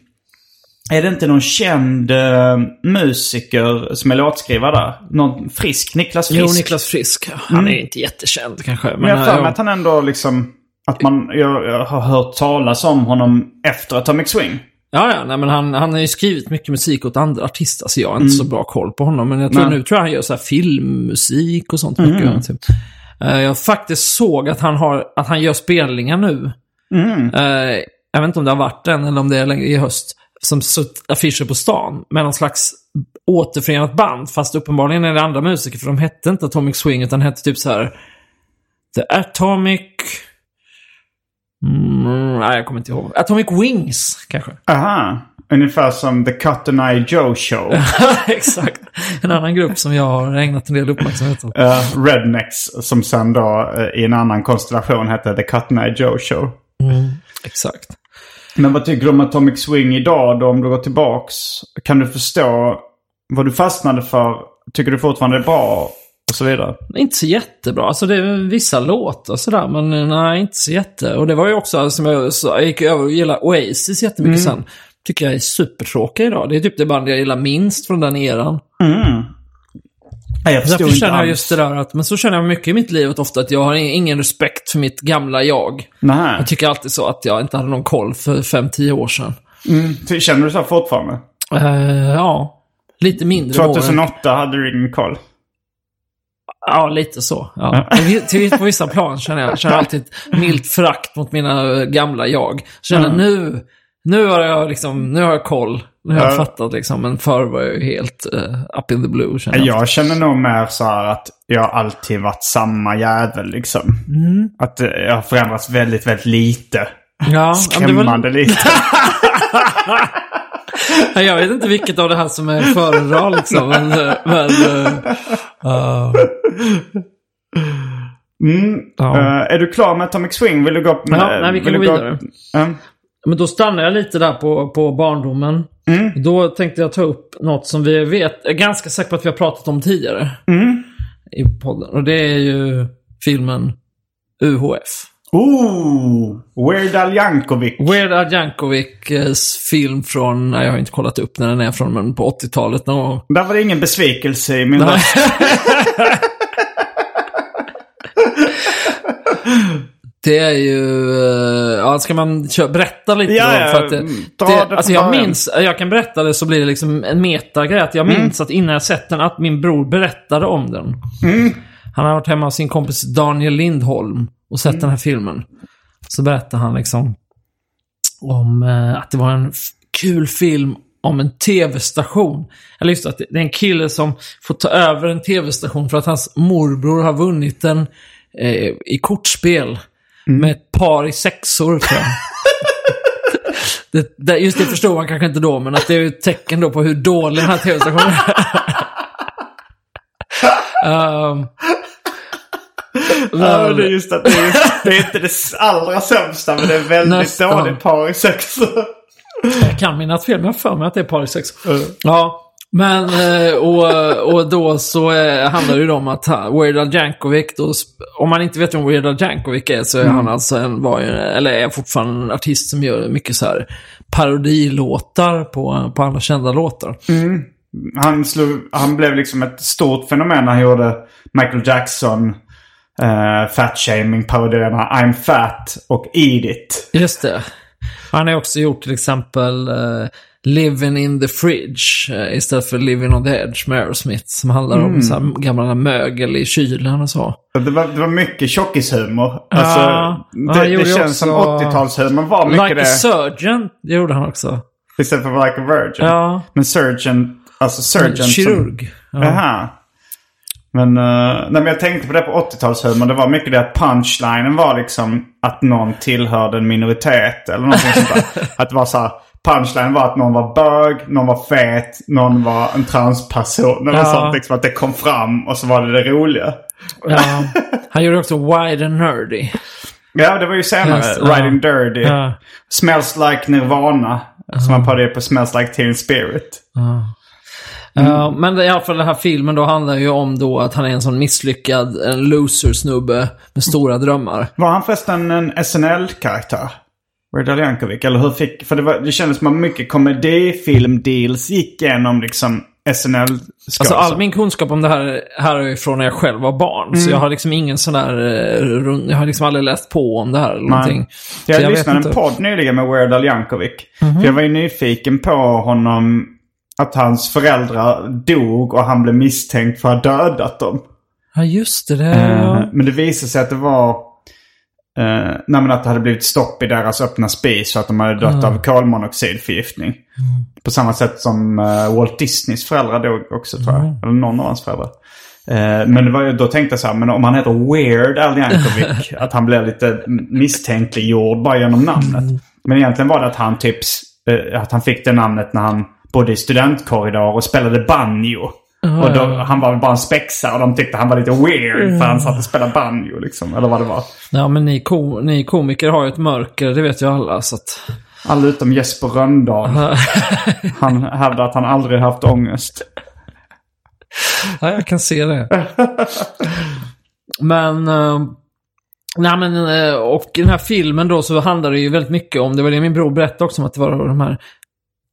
[0.92, 4.94] Är det inte någon känd eh, musiker som är låtskrivare där?
[5.10, 5.94] Någon frisk?
[5.94, 6.40] Niklas Frisk?
[6.40, 7.30] Jo, Niklas Frisk.
[7.34, 8.88] Han är inte jättekänd kanske.
[8.88, 10.52] Men, Men jag har för äh, mig att han ändå liksom...
[10.86, 14.58] Att man, jag, jag har hört talas om honom efter Atomic Swing.
[14.90, 18.00] Ja, ja, nej, men han, han har ju skrivit mycket musik åt andra artister, så
[18.00, 19.28] jag har inte så bra koll på honom.
[19.28, 22.46] Men jag tror, nu tror jag han gör så filmmusik och sånt mycket.
[22.46, 22.60] Typ.
[23.20, 26.52] Eh, jag faktiskt såg att han, har, att han gör spelningar nu.
[27.34, 29.76] Eh, jag vet inte om det har varit den eller om det är längre i
[29.76, 30.16] höst.
[30.46, 32.70] Som sutt affischer på stan med någon slags
[33.26, 34.30] återförenat band.
[34.30, 37.58] Fast uppenbarligen är det andra musiker, för de hette inte Atomic Swing, utan hette typ
[37.58, 37.96] så här
[38.96, 39.80] The Atomic...
[41.66, 43.12] Mm, nej, jag kommer inte ihåg.
[43.16, 44.50] Atomic Wings, kanske.
[44.70, 45.20] Aha.
[45.50, 47.74] Ungefär som The Cotton Eye Joe Show.
[48.26, 48.80] Exakt.
[49.22, 51.56] En annan grupp som jag har ägnat en del uppmärksamhet åt.
[51.58, 56.18] Eh, Rednecks som sen då eh, i en annan konstellation hette The Cotton Eye Joe
[56.18, 56.50] Show.
[57.44, 57.86] Exakt.
[58.56, 61.34] Men vad tycker du om Atomic Swing idag då om du går tillbaks?
[61.84, 62.80] Kan du förstå
[63.34, 64.34] vad du fastnade för?
[64.72, 65.90] Tycker du fortfarande det är bra?
[66.30, 66.74] Och så vidare.
[66.96, 67.84] Inte så jättebra.
[67.84, 71.14] Alltså det är vissa låtar sådär, men eh, nej, inte så jätte.
[71.14, 74.42] Och det var ju också som jag, så, jag gick över och gillade Oasis jättemycket
[74.42, 74.64] sen.
[75.06, 76.48] Tycker jag är supertråkiga idag.
[76.48, 78.60] Det är typ det band jag gillar minst från den eran.
[80.44, 82.68] Nej, jag Därför inte känner jag just det där att, men så känner jag mycket
[82.68, 85.84] i mitt liv att ofta att jag har ingen respekt för mitt gamla jag.
[86.00, 86.34] Nej.
[86.38, 89.34] Jag tycker alltid så att jag inte hade någon koll för 5-10 år sedan.
[89.68, 90.20] Mm.
[90.20, 91.18] Känner du så fortfarande?
[91.54, 92.62] Eh, ja,
[93.00, 95.18] lite mindre då än- 2008 hade du ingen koll.
[96.66, 97.50] Ja, lite så.
[97.56, 97.88] Ja.
[98.58, 102.60] På vissa plan känner jag känner alltid ett milt förakt mot mina eh, gamla jag.
[102.82, 103.16] Känner Mm.
[103.16, 103.60] nu,
[104.04, 105.80] nu har jag liksom, nu har jag koll.
[106.04, 106.36] Nu har jag Ja.
[106.36, 107.02] fattat liksom.
[107.02, 109.66] Men förr var jag ju helt uh, up in the blue känner jag.
[109.66, 113.80] Jag känner nog mer så här att jag alltid varit samma jävel liksom.
[114.08, 114.48] Mm.
[114.58, 116.88] Att eh, jag har förändrats väldigt, väldigt lite.
[117.32, 118.58] Ja, Skrämmande lite.
[121.14, 123.68] Nej, Jag vet inte vilket av det här som är föredra liksom.
[123.68, 126.12] Men, eh, men eh,
[128.44, 128.80] Mm.
[128.96, 129.18] Ja.
[129.18, 130.64] Eh, är du klar med Atomic Swing?
[130.64, 131.02] Vill du gå...
[131.04, 132.18] Ja, nej, vi kan gå vidare.
[132.56, 132.76] Mm.
[133.26, 135.64] Men då stannar jag lite där på, på barndomen.
[135.86, 136.22] Mm.
[136.22, 139.24] Då tänkte jag ta upp något som vi vet, jag är ganska säker på att
[139.24, 140.30] vi har pratat om tidigare.
[140.46, 140.82] Mm.
[141.32, 141.90] I podden.
[141.90, 142.86] Och det är ju
[143.24, 143.72] filmen
[144.42, 145.12] UHF.
[145.32, 146.40] Ooh!
[146.56, 147.74] Weird Al Yankovic.
[147.78, 151.92] Weird Al Yankovics film från, nej, jag har inte kollat upp när den är från,
[151.92, 153.20] men på 80-talet någon gång.
[153.28, 155.16] Där var det ingen besvikelse i min röst.
[160.24, 161.31] Det är ju, eh,
[161.92, 163.70] ja ska man berätta lite Ja, då?
[163.72, 166.46] För att det, mm, dra det, det alltså jag minns, jag kan berätta det så
[166.46, 167.80] blir det liksom en metagrej.
[167.80, 168.22] Att jag Mm.
[168.22, 170.94] minns att innan jag sett den, att min bror berättade om den.
[171.32, 171.54] Mm.
[171.96, 174.80] Han har varit hemma hos sin kompis Daniel Lindholm och sett Mm.
[174.80, 175.42] den här filmen.
[176.08, 177.14] Så berättade han liksom
[178.20, 179.52] om eh, att det var en
[180.02, 182.44] kul film om en tv-station.
[182.80, 185.98] Eller just att det det är en kille som får ta över en tv-station för
[185.98, 187.78] att hans morbror har vunnit den
[188.38, 189.78] eh, i kortspel.
[190.26, 190.40] Mm.
[190.40, 192.06] Med ett par i sexor tror jag.
[193.92, 196.60] Det, det, just det förstår man kanske inte då, men att det är ett tecken
[196.60, 198.12] då på hur dålig den här tv-stationen
[200.84, 201.30] är.
[201.30, 201.46] um,
[203.32, 204.52] Ja, men det är just att det är,
[204.84, 207.58] det är inte det allra sämsta, men det är väldigt Nästan.
[207.64, 208.56] dåligt par i sex.
[209.62, 211.48] Jag kan minnas fel, men jag har för mig att det är par i sex.
[212.02, 212.41] Ja,
[212.72, 217.46] men eh, och, och då så eh, handlar det ju om att Weird Al Yankovic,
[217.56, 217.72] då,
[218.18, 221.00] om man inte vet vem Weird Al Yankovic är så är han alltså en, var
[221.00, 223.66] ju, eller är fortfarande en artist som gör mycket så här
[224.10, 226.96] parodilåtar på, på andra kända låtar.
[228.02, 230.96] Han, slog, han blev liksom ett stort fenomen när han gjorde
[231.32, 232.28] Michael Jackson,
[233.02, 236.90] uh, Fat Shaming, parodierna I'm Fat och Eat It.
[236.92, 237.42] Just det.
[238.10, 240.06] Han har också gjort till exempel eh,
[240.44, 244.24] Living in the Fridge eh, istället för Living on the Edge med Aerosmith.
[244.26, 247.34] Som handlar om så här gamla mögel i kylen och så.
[247.54, 249.40] Det var, det var mycket tjockishumor.
[249.50, 252.86] Alltså, Ja, det, det känns som också 80-talshumor var mycket Like a det.
[252.86, 254.60] Surgeon, det gjorde han också.
[254.98, 256.06] Istället för Like a Virgin.
[256.06, 256.42] Ja.
[256.54, 258.26] Men Surgeon, alltså Surgeon som...
[258.26, 258.90] Kirurg.
[259.12, 259.24] Ja.
[259.24, 259.68] Jaha.
[260.74, 263.06] Men, eh, nej, men jag tänkte på det på 80-talshumor.
[263.06, 267.92] Det var mycket det att punchlinen var liksom att någon tillhörde en minoritet eller någonting
[267.92, 268.42] sånt där.
[268.62, 269.10] Att det var så här,
[269.44, 274.04] punchlinen var att någon var bög, någon var fet, någon var en transperson eller Ja.
[274.04, 274.34] sånt.
[274.34, 276.54] Liksom att det kom fram och så var det det roliga.
[277.08, 277.18] Ja.
[277.90, 279.48] Han gjorde också Wide and Nerdy.
[280.12, 280.96] Ja, det var ju senare.
[280.96, 281.36] Just, ja.
[281.36, 282.00] Riding Dirty.
[282.00, 282.32] Ja.
[282.68, 284.20] Smells Like Nirvana.
[284.58, 286.60] Som man parodier på Smells Like Teen Spirit.
[287.94, 290.84] Ja, men i alla fall den här filmen då handlar ju om då att han
[290.84, 294.46] är en sån misslyckad, en loser-snubbe med stora drömmar.
[294.56, 296.68] Var han förresten en SNL-karaktär?
[297.36, 298.04] Weird Yankovic?
[298.04, 298.64] Eller hur fick...
[298.64, 302.64] För det, var, det kändes som att mycket komedifilm-deals gick igenom liksom
[302.94, 303.16] snl
[303.80, 306.96] Alltså all min kunskap om det här här är ifrån när jag själv var barn.
[306.96, 308.18] Så jag har liksom ingen sån där...
[308.18, 311.06] eh, Jag har liksom aldrig läst på om det här eller någonting.
[311.46, 313.72] Jag, vet lyssnade en podd nyligen med Weird Al Yankovic.
[313.98, 315.30] För jag var ju nyfiken på
[315.64, 316.26] honom.
[316.78, 320.82] Att hans föräldrar dog och han blev misstänkt för att ha dödat dem.
[321.34, 321.96] Ja, just det.
[321.96, 323.96] det Eh, Men det visade sig att det var...
[324.98, 328.00] Eh, nej men att det hade blivit stopp i deras öppna spis så att de
[328.00, 329.94] hade dött av kolmonoxidförgiftning.
[330.64, 333.82] På samma sätt som eh, Walt Disneys föräldrar dog också tror jag.
[334.02, 334.88] Eller någon av hans föräldrar.
[335.46, 338.18] Eh, men det var, ju- då tänkte jag så här, men om han heter Weird
[338.18, 340.00] Al Yankovic, att han blev lite
[340.30, 342.40] misstänkliggjord bara genom namnet.
[342.64, 343.76] Men egentligen var det att han typ,
[344.30, 348.50] eh, att han fick det namnet när han bodde i studentkorridor och spelade banjo.
[348.86, 351.98] Och då, han var väl bara en spexa och de tyckte han var lite weird
[351.98, 353.54] för han satt och spelade banjo liksom.
[353.54, 354.02] Eller vad det var.
[354.30, 357.42] Ja, men ni, ko ni komiker har ju ett mörker, det vet ju alla.
[357.42, 357.90] Så att...
[358.24, 359.70] Alla utom Jesper Rönndahl.
[360.80, 362.82] Han hävdar att han aldrig haft ångest.
[364.60, 365.66] Ja, jag kan se det.
[367.40, 367.88] men...
[367.88, 368.20] eh,
[369.16, 369.54] nej, men...
[369.54, 372.62] eh, och i den här filmen då så handlar det ju väldigt mycket om, det
[372.62, 374.38] var det min bror berättade också, om att det var de här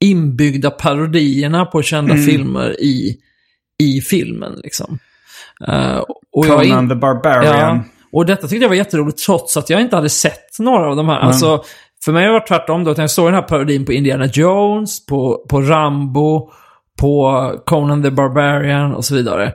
[0.03, 3.17] inbyggda parodierna på kända filmer i,
[3.79, 4.59] i filmen.
[4.63, 4.99] Liksom.
[5.67, 5.97] Eh,
[6.31, 7.55] och jag in- Conan the Barbarian.
[7.75, 10.95] Ja, och detta tyckte jag var jätteroligt trots att jag inte hade sett några av
[10.95, 11.19] de här.
[11.19, 11.63] Alltså,
[12.05, 15.45] för mig var det tvärtom då, jag såg den här parodin på Indiana Jones, på,
[15.49, 16.51] på Rambo,
[16.99, 19.53] på Conan the Barbarian och så vidare.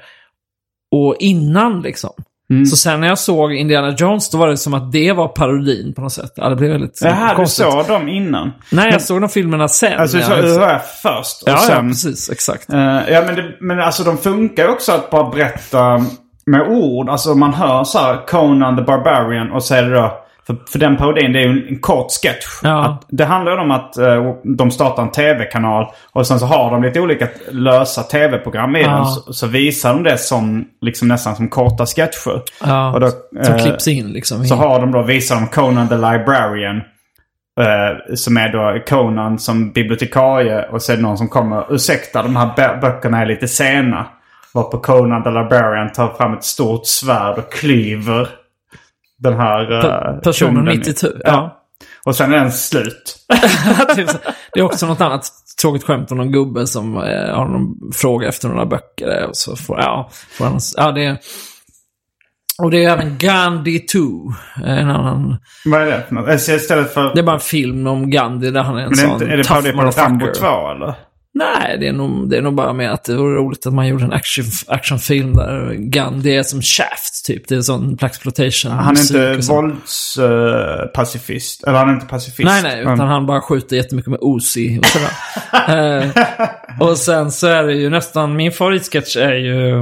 [0.90, 2.10] Och innan liksom.
[2.50, 2.66] Mm.
[2.66, 5.94] Så sen när jag såg Indiana Jones, då var det som att det var parodin
[5.94, 6.32] på något sätt.
[6.36, 8.52] Ja, det blev väldigt Det här du såg dem innan?
[8.70, 10.00] Nej, jag såg de filmerna sen.
[10.00, 11.88] Alltså du såg jag- UHF först och ja, ja, sen...
[11.88, 12.30] precis.
[12.30, 12.72] Exakt.
[12.72, 12.78] Eh,
[13.12, 16.04] ja men, det, men alltså de funkar ju också att bara berätta
[16.46, 17.08] med ord.
[17.08, 20.20] Alltså man hör så här Conan the Barbarian och det då...
[20.46, 22.44] För, för den parodin det är ju en kort sketch.
[22.62, 22.98] Ja.
[23.08, 27.00] Det handlar om att eh, de startar en tv-kanal och sen så har de lite
[27.00, 28.90] olika lösa tv-program i Ja.
[28.90, 29.06] den.
[29.06, 32.42] Så, så visar de det som liksom nästan som korta sketcher.
[32.64, 33.08] Ja, Och då,
[33.44, 34.44] som eh, klipps in liksom.
[34.44, 36.76] Så har de då, visar de Conan the Librarian.
[37.60, 40.62] Eh, som är då Conan som bibliotekarie.
[40.70, 41.74] Och så är det någon som kommer.
[41.74, 44.06] Ursäkta, de här bö- böckerna är lite sena.
[44.54, 48.28] Varpå Conan the Librarian tar fram ett stort svärd och klyver
[49.18, 51.20] den här Per- personen mitt i tu.
[51.24, 51.60] Ja.
[52.04, 53.16] Och sen är den slut.
[53.96, 54.08] Typ
[54.52, 55.28] det är också något annat
[55.62, 59.22] tråkigt skämt om någon gubbe som eh, har någon fråga efter några böcker.
[59.22, 61.18] eh, Och så får, ja, får han, ja, det är,
[62.62, 63.98] och det är även Gandhi 2.
[64.64, 66.28] En annan, Vad är det för något?
[66.28, 67.14] Alltså, Istället för...
[67.14, 69.12] det är bara en film om Gandhi där han är en men det är, sån
[69.22, 70.40] inte, är det tough på Rambo motherfucker.
[70.40, 70.94] 2 eller?
[71.36, 73.88] Nej, det är, nog, det är nog bara med att det vore roligt att man
[73.88, 77.48] gjorde en action, actionfilm där Gandhi är som Shaft, typ.
[77.48, 78.72] Det är sån blaxploitation.
[78.72, 81.64] Han är inte våldspacifist.
[81.64, 82.44] eller han är inte pacifist.
[82.48, 85.10] Nej, nej, utan Men- han bara skjuter jättemycket med Uzi och sådär.
[85.98, 86.06] eh,
[86.80, 89.74] och sen så är det ju nästan, min favoritsketch är ju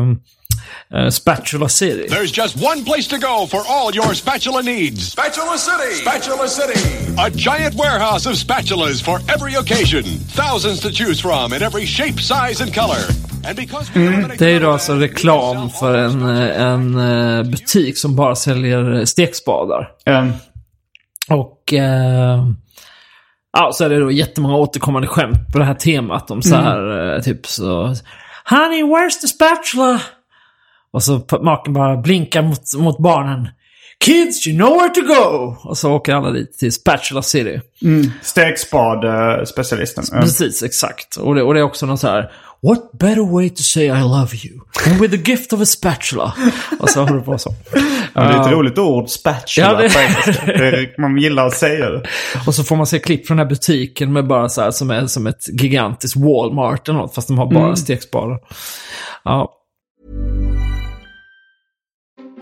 [0.94, 2.06] eh, Spatula City.
[2.08, 5.12] There's just one place to go for all your spatula needs.
[5.12, 5.94] Spatula City!
[5.94, 6.80] Spatula City!
[7.18, 10.04] A giant warehouse of spatulas for every occasion.
[10.36, 13.02] Thousands to choose from in every shape, size, and color.
[13.44, 17.42] And because we eliminate Det är ju då alltså reklam för en, eh, en eh,
[17.42, 19.88] butik som bara säljer stekspadar.
[20.06, 20.26] Eh,
[21.30, 22.44] Och eh,
[23.58, 26.30] ja, så är det då jättemånga återkommande skämt på det här temat.
[26.30, 27.94] Om så här, eh, typ så...
[28.44, 30.00] Honey, where's the spatula?
[30.92, 33.48] Och så maken bara blinkar mot, mot barnen.
[34.04, 35.56] Kids, you know where to go!
[35.70, 37.60] Och så åker alla dit till Spatula City.
[38.22, 40.04] Stegspad-specialisten.
[40.14, 41.16] Eh, Precis, exakt.
[41.16, 42.32] Och det, och det är också någon så här...
[42.68, 46.34] What better way to say I love you than with the gift of a spatula?
[46.80, 47.54] Och så håller det på så.
[48.14, 49.66] Ja, det är ett roligt ord, spatula.
[49.66, 52.02] Ja, det- är, man gillar att säga det.
[52.46, 54.90] Och så får man se klipp från den här butiken med bara så här som
[54.90, 58.38] är som ett gigantiskt Walmart eller något, fast de har bara stekspadar.
[59.24, 59.52] Ja.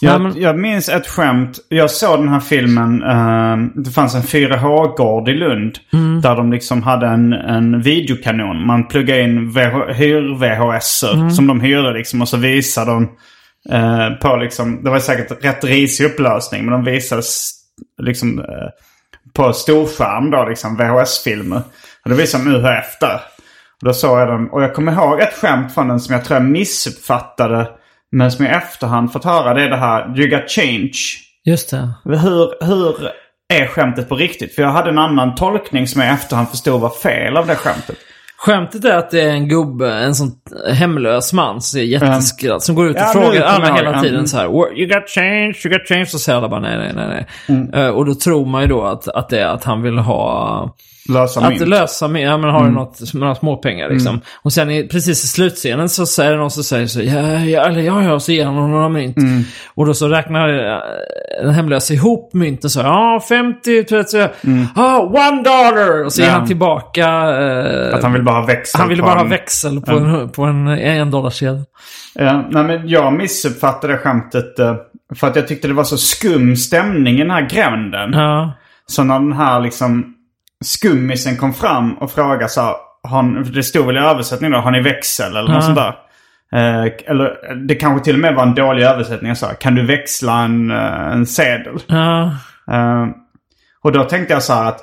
[0.00, 1.58] Jag, Ja, men- jag minns ett skämt.
[1.68, 3.02] Jag såg den här filmen.
[3.02, 5.78] eh, det fanns en 4H-gård i Lund.
[5.92, 6.20] Mm.
[6.20, 8.66] Där de liksom hade en, en videokanon.
[8.66, 11.30] Man pluggade in VH, hyr-VHS Mm.
[11.30, 12.22] som de hyrde liksom.
[12.22, 13.02] Och så visade de
[13.70, 14.84] eh, på liksom.
[14.84, 16.64] Det var säkert rätt risig upplösning.
[16.64, 17.22] Men de visade
[18.02, 18.68] liksom eh,
[19.32, 21.62] på storskärm då liksom VHS-filmer.
[22.04, 23.20] Och då visade de UHF där.
[23.82, 24.50] Och då såg jag den.
[24.50, 27.68] Och jag kommer ihåg ett skämt från den som jag tror jag missuppfattade.
[28.12, 29.54] Men som jag i efterhand fått höra.
[29.54, 30.92] Det är det här You got change.
[31.44, 31.90] Just det.
[32.04, 32.94] Hur, hur
[33.54, 34.54] är skämtet på riktigt?
[34.54, 37.54] För jag hade en annan tolkning som jag i efterhand förstod var fel av det
[37.54, 37.96] skämtet.
[38.38, 40.30] Skämtet är att det är en gubbe, en sån
[40.72, 44.14] hemlös man som är jätteskratt, som går ut och Ja, frågar alla jag hela tiden
[44.14, 44.26] Mm.
[44.26, 46.06] så här "What- You got change, you got change.
[46.06, 47.26] Så säger alla bara nej, nej, nej.
[47.48, 47.84] nej.
[47.84, 50.74] Eh, och då tror man ju då att, att det är att han vill ha...
[51.08, 51.68] Lösa Att mynt.
[51.68, 54.20] lösa med, ja men har du något, några småpengar liksom.
[54.42, 57.80] Och sen i, precis i slutscenen så säger någon som säger så ja, ja, eller
[57.80, 59.16] ja, ja, så ger han honom några mynt.
[59.74, 60.78] Och då så räknar eh,
[61.42, 64.28] den hemlösa ihop mynten så ja, 50, 30,
[64.74, 66.04] ah, one dollar!
[66.04, 66.34] Och så ger Ja.
[66.34, 67.06] han tillbaka...
[67.08, 69.92] eh, Att han vill bara ha växel han ville på bara ha en- växel på
[69.92, 71.64] en, på en en dollarsedel.
[72.14, 74.58] Ja, nej, men jag missuppfattade skämtet.
[74.58, 74.74] eh,
[75.14, 78.12] För att jag tyckte det var så skum stämning i den här gränden.
[78.12, 78.52] Ja.
[78.86, 80.12] Så när den här liksom
[80.64, 84.70] skummisen kom fram och frågade så här, har, det stod väl i översättningen då, har
[84.70, 85.94] ni växel eller något sånt där.
[86.52, 89.28] Eh, eller det kanske till och med var en dålig översättning.
[89.28, 91.78] Jag sa, kan du växla en, eh, en sedel?
[91.86, 92.22] Ja.
[92.72, 93.06] Eh,
[93.82, 94.80] och då tänkte jag så här att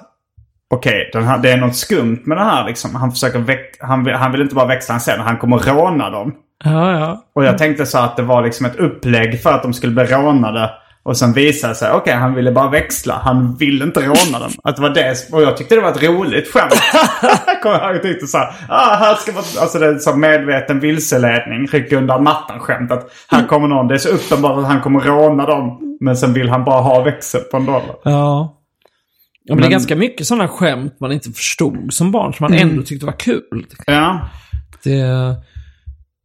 [0.70, 2.96] okej, här- det är något skumt med det här liksom.
[2.96, 6.36] Han, försöker väck, han, han vill inte bara växla en sedel, han kommer råna dem.
[6.64, 7.24] Ja, ja.
[7.36, 10.04] Och jag tänkte så att det var liksom ett upplägg för att de skulle bli
[10.04, 10.70] rånade.
[11.06, 13.22] Och sen visade det sig, okej han ville bara växla.
[13.24, 14.52] Han ville inte råna dem.
[14.64, 15.16] Att det var det.
[15.32, 16.74] Och jag tyckte det var ett roligt skämt.
[17.64, 20.80] Kommer jag ihåg, tyckte så här, ah, här ska man, alltså det är så medveten
[20.80, 21.68] vilseledning.
[21.68, 22.92] Rycka undan mattan skämt.
[22.92, 25.98] Att här kommer någon, det är så uppenbart att han kommer råna dem.
[26.00, 27.96] Men sen vill han bara ha växel på en dollar.
[28.04, 28.04] Ja.
[28.04, 28.56] ja
[29.50, 32.54] men, det Men- är ganska mycket sådana skämt man inte förstod som barn som man
[32.54, 32.70] Mm.
[32.70, 33.66] ändå tyckte var kul.
[33.86, 34.30] Ja.
[34.84, 35.00] Det...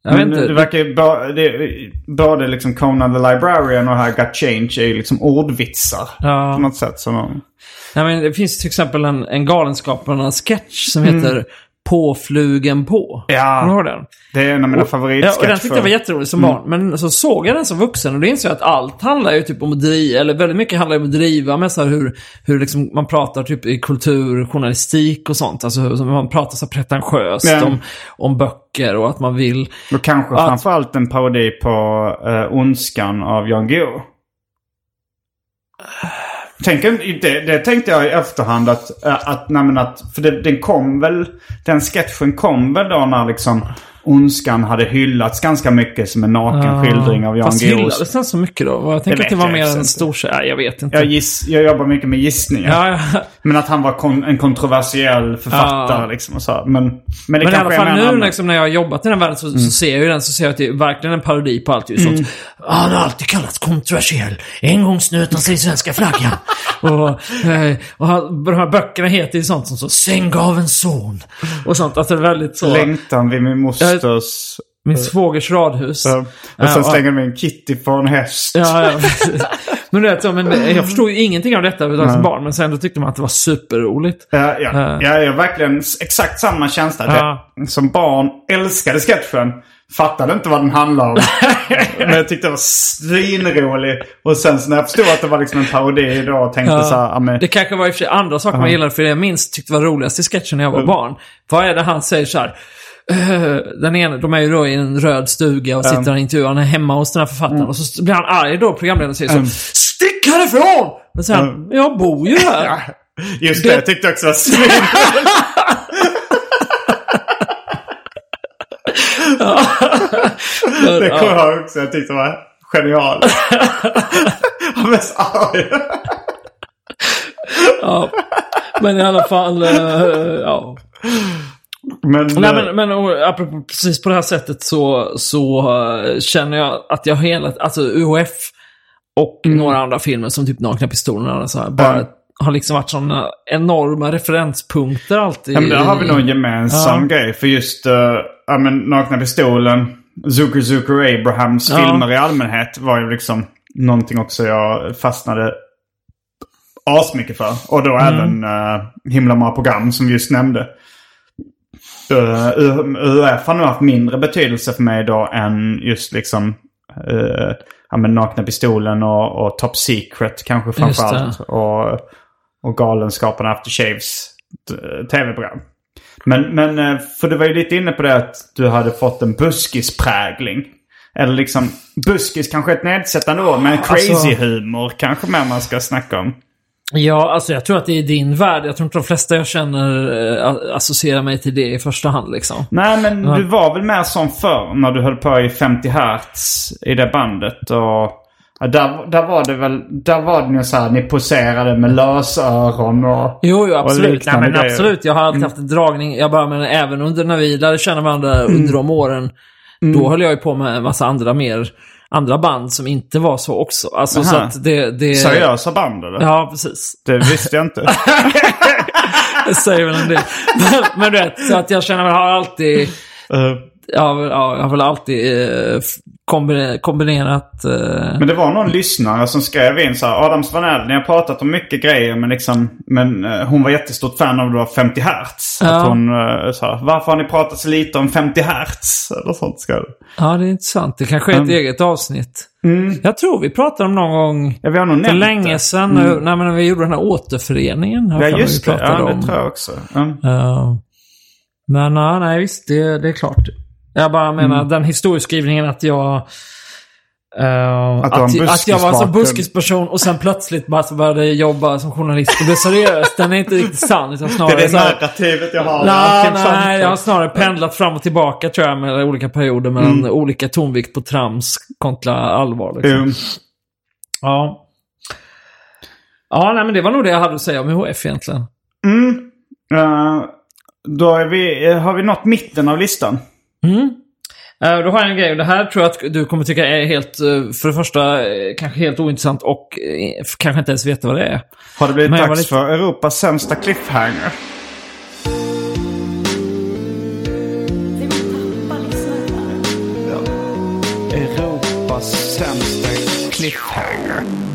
[0.09, 0.46] Jag Men inte.
[0.46, 0.94] det verkar ju
[1.34, 6.09] det, både liksom Conan the Librarian och här Got Change är ju liksom ordvitsar.
[6.20, 6.52] Ja.
[6.54, 6.98] På något sätt.
[7.00, 7.40] Som de,
[7.94, 11.44] Nej, men det finns till exempel en, en Galenskaparna-sketch som heter
[11.89, 13.24] Påflugen på.
[13.28, 13.41] Mm.
[13.41, 13.61] Ja.
[13.61, 14.07] Kommer du ihåg den?
[14.34, 15.49] det är en av mina Ja, och favoritsketcher.
[15.49, 16.62] den tyckte jag var jätterolig som barn.
[16.70, 19.43] Men så såg jag den som vuxen och då insåg jag att allt handlar ju
[19.43, 22.16] typ om att driva, eller väldigt mycket handlar om att driva med så här hur,
[22.45, 25.64] hur liksom man pratar typ i kultur, journalistik och sånt.
[25.64, 27.64] Alltså hur man pratar så pretentiöst Ja.
[27.64, 27.78] om,
[28.18, 29.68] om böcker och att man vill...
[29.95, 31.68] Och kanske Att- framförallt en parodi på
[32.28, 34.01] uh, Ondskan av Jan Guillou.
[36.64, 36.82] Tänk,
[37.22, 40.61] det, det tänkte jag i efterhand att, eh, att, nej men att för det, den
[40.61, 41.26] kom väl,
[41.64, 43.66] den sketchen kom väl då när liksom
[44.09, 47.78] Ondskan hade hyllats ganska mycket som en naken skildring av Jan Fast Guillous.
[47.80, 48.92] hyllades den så mycket då?
[48.92, 50.16] Jag tänker att det var mer en stor.
[50.32, 50.96] Nej, jag vet inte.
[50.96, 52.90] Jag, giss, jag jobbar mycket med gissningar.
[52.90, 53.20] Ja, ja.
[53.42, 56.06] Men att han var kon, en kontroversiell författare Ja.
[56.06, 56.64] liksom och så.
[56.66, 56.98] Men, men det
[57.28, 59.18] Men i kanske alla är fall nu annan- liksom, när jag har jobbat i den
[59.18, 61.20] världen så, så ser jag ju den så ser jag att det är verkligen en
[61.20, 61.86] parodi på allt.
[62.00, 62.28] Sånt.
[62.68, 64.34] Han har alltid kallats kontroversiell.
[64.61, 66.32] En gång snöt han sig i svenska flaggan.
[66.80, 67.09] och,
[67.50, 71.22] eh, och han, de här böckerna heter ju sånt som så Säng gav en son.
[71.66, 71.96] Och sånt.
[71.98, 72.72] Alltså det är väldigt så.
[72.72, 73.59] Längtan vid min
[74.03, 74.61] mosters...
[74.84, 76.05] Min svågers radhus.
[76.07, 76.24] Ja.
[76.57, 78.55] Och sen slänger de in Kitty på en häst.
[78.55, 78.99] Ja, ja.
[79.90, 82.12] men, du vet, så, men jag förstod ju ingenting av detta mm.
[82.12, 82.44] som barn.
[82.44, 84.28] Men sen då tyckte man att det var superroligt.
[84.30, 84.70] Ja, ja.
[84.72, 84.99] Ja.
[85.01, 87.05] ja, jag har verkligen exakt samma känsla.
[87.07, 87.53] Ja.
[87.57, 89.53] Det, som barn älskade sketchen.
[89.96, 91.18] Fattade inte vad den handlade om.
[91.99, 94.03] Men jag tyckte det var svinrolig.
[94.24, 96.74] Och sen så när jag förstod att det var liksom en parodi då och tänkte
[96.74, 96.82] Ja.
[96.82, 98.90] så här, men, Det kanske var i och för sig andra saker man gillade.
[98.90, 101.14] För det jag minst tyckte var roligast i sketchen när jag var barn.
[101.51, 102.57] Vad är det han säger så här?
[103.11, 106.48] "Eh, Den ena, de är ju då i en röd stuga och sitter och intervjuar.
[106.48, 107.62] Han är hemma hos den här författaren.
[107.66, 109.46] Och så blir han arg då, programledaren säger så.
[109.74, 110.90] Stick härifrån!
[111.14, 112.80] Men så här, jag bor ju här.
[113.40, 115.30] just det, Det- jag tyckte också var svinroligt.
[121.00, 121.78] Det kommer jag också.
[121.78, 122.38] Jag tyckte det var
[122.72, 123.22] genial.
[124.74, 125.66] Han var mest arg.
[127.82, 128.11] Ja.
[128.80, 129.70] Men i alla fall, eh,
[130.42, 130.76] ja.
[132.03, 135.61] Men, Nej, eh, men, men och, apropå precis på det här sättet så, så
[136.05, 138.28] eh, känner jag att jag hela, alltså UHF
[139.20, 142.07] och några andra filmer som typ Nakna Pistolen och så här, bara Mm.
[142.45, 145.57] har liksom varit sådana enorma referenspunkter alltid.
[145.57, 147.07] Ja, men där har vi nog en gemensam Ja.
[147.16, 147.32] grej.
[147.32, 147.93] För just uh,
[148.47, 149.86] ja, men Nakna Pistolen,
[150.30, 151.76] Zucker Zucker Abrahams Ja.
[151.76, 155.53] filmer i allmänhet var ju liksom någonting också jag fastnade
[156.91, 157.53] asmycket för.
[157.68, 158.14] Och då Mm.
[158.14, 158.82] även uh,
[159.12, 160.66] himla många program som vi just nämnde.
[162.11, 162.48] Uh,
[163.02, 166.48] UF har nog haft mindre betydelse för mig då än just liksom
[167.11, 167.52] uh,
[167.90, 171.40] ja, men Nakna Pistolen och, och Top Secret kanske framförallt.
[171.40, 171.92] Och,
[172.62, 174.30] och Galenskaparna After Shaves
[174.68, 175.59] t- tv-program.
[176.24, 179.22] Men, men, eh, för du var ju lite inne på det att du hade fått
[179.22, 180.64] en buskisprägling.
[181.14, 181.68] Eller liksom,
[182.06, 186.18] buskis kanske är ett nedsättande ord, men crazy Alltså- humor kanske mer man ska snacka
[186.18, 186.34] om.
[186.93, 188.66] Ja, alltså jag tror att det är din värld.
[188.66, 192.32] Jag tror inte de flesta jag känner eh, associerar mig till det i första hand
[192.32, 192.57] liksom.
[192.70, 196.72] Nej, men du var väl mer som förr när du höll på i 50 Hertz
[196.82, 197.70] i det bandet.
[197.70, 198.12] Och
[198.61, 201.95] ja, där, där var det väl, där var det ju så här, ni poserade med
[201.95, 203.41] lösöron och...
[203.43, 204.05] Jo, jo och absolut.
[204.09, 204.64] Nej, liknande men grejer.
[204.64, 204.72] Mm.
[204.72, 205.05] absolut.
[205.05, 206.16] Jag har alltid haft en dragning.
[206.16, 208.57] Jag bara menar, även under när vi lärde känna varandra Mm.
[208.57, 209.30] under de åren.
[209.95, 211.68] Då höll jag ju på med en massa andra mer,
[212.11, 213.88] andra band som inte var så också.
[213.88, 214.90] Alltså så att det...
[214.90, 216.20] det Seriösa band eller?
[216.20, 216.92] Ja, precis.
[217.06, 217.86] Det visste jag inte.
[219.46, 220.20] Det säger väl en del.
[220.56, 222.88] Men, men du vet, så att jag känner väl, har alltid...
[223.30, 223.54] Eh,
[223.93, 225.80] Jag har, väl- ja, jag har väl alltid eh,
[226.80, 227.64] kombinerat...
[227.64, 230.24] Eh, Men det var någon lyssnare som skrev in så här.
[230.26, 232.70] Adam Svanell, ni har pratat om mycket grejer men liksom.
[232.86, 235.59] Men eh, hon var jättestort fan av det var 50 Hertz.
[235.62, 235.76] Ja.
[235.80, 239.11] Att hon uh, sa, varför har ni pratat så lite om 50 Hertz?
[239.11, 239.84] Eller sånt ska det.
[240.18, 240.99] ja, det är intressant.
[240.99, 241.51] Det kanske är ett Mm.
[241.55, 242.45] eget avsnitt.
[243.03, 244.59] Jag tror vi pratade om någon gång...
[244.62, 245.59] Ja, vi har nog För länge det.
[245.59, 248.09] sedan, när, när när vi gjorde den här återföreningen.
[248.09, 249.20] jag Ja just det, ja, om.
[249.20, 249.72] det tror jag också.
[249.95, 250.07] Ja.
[250.22, 250.78] Ja.
[251.68, 253.49] men ja, nej visst, det, det är klart.
[253.93, 254.68] Jag bara menar Mm.
[254.68, 256.16] den historieskrivningen att jag...
[257.39, 261.26] eh, Att en att, jag var en sån buskisperson och sen plötsligt bara så började
[261.26, 263.16] jobba som journalist och blev seriös.
[263.16, 264.12] den är inte riktigt sann.
[264.12, 265.84] Utan Det snarare är det narrativet jag har.
[265.84, 269.93] Nej, nej, jag har snarare pendlat fram och tillbaka tror jag med olika perioder mellan
[269.99, 270.11] Mm.
[270.11, 272.72] olika tonvikt på trams kontra allvar.
[272.82, 273.05] Liksom.
[273.07, 273.12] Jo.
[274.22, 274.64] Ja.
[276.30, 278.45] Ja, nej, men det var nog det jag hade att säga om UHF egentligen.
[278.86, 279.30] Mm.
[279.74, 280.22] Eh,
[280.89, 283.18] då är vi, eh, har vi nått mitten av listan.
[283.66, 283.90] Mm.
[284.64, 285.34] Eh, Då har jag en grej.
[285.36, 288.54] Det här tror jag att du kommer tycka är helt, eh, för det första, eh,
[288.59, 289.68] kanske helt ointressant och
[290.38, 291.40] kanske inte ens veta vad det är.
[291.78, 294.32] Har det blivit Men dags lite- för Europas sämsta cliffhanger?
[301.12, 302.88] Europas sämsta
[303.30, 304.47] cliffhanger.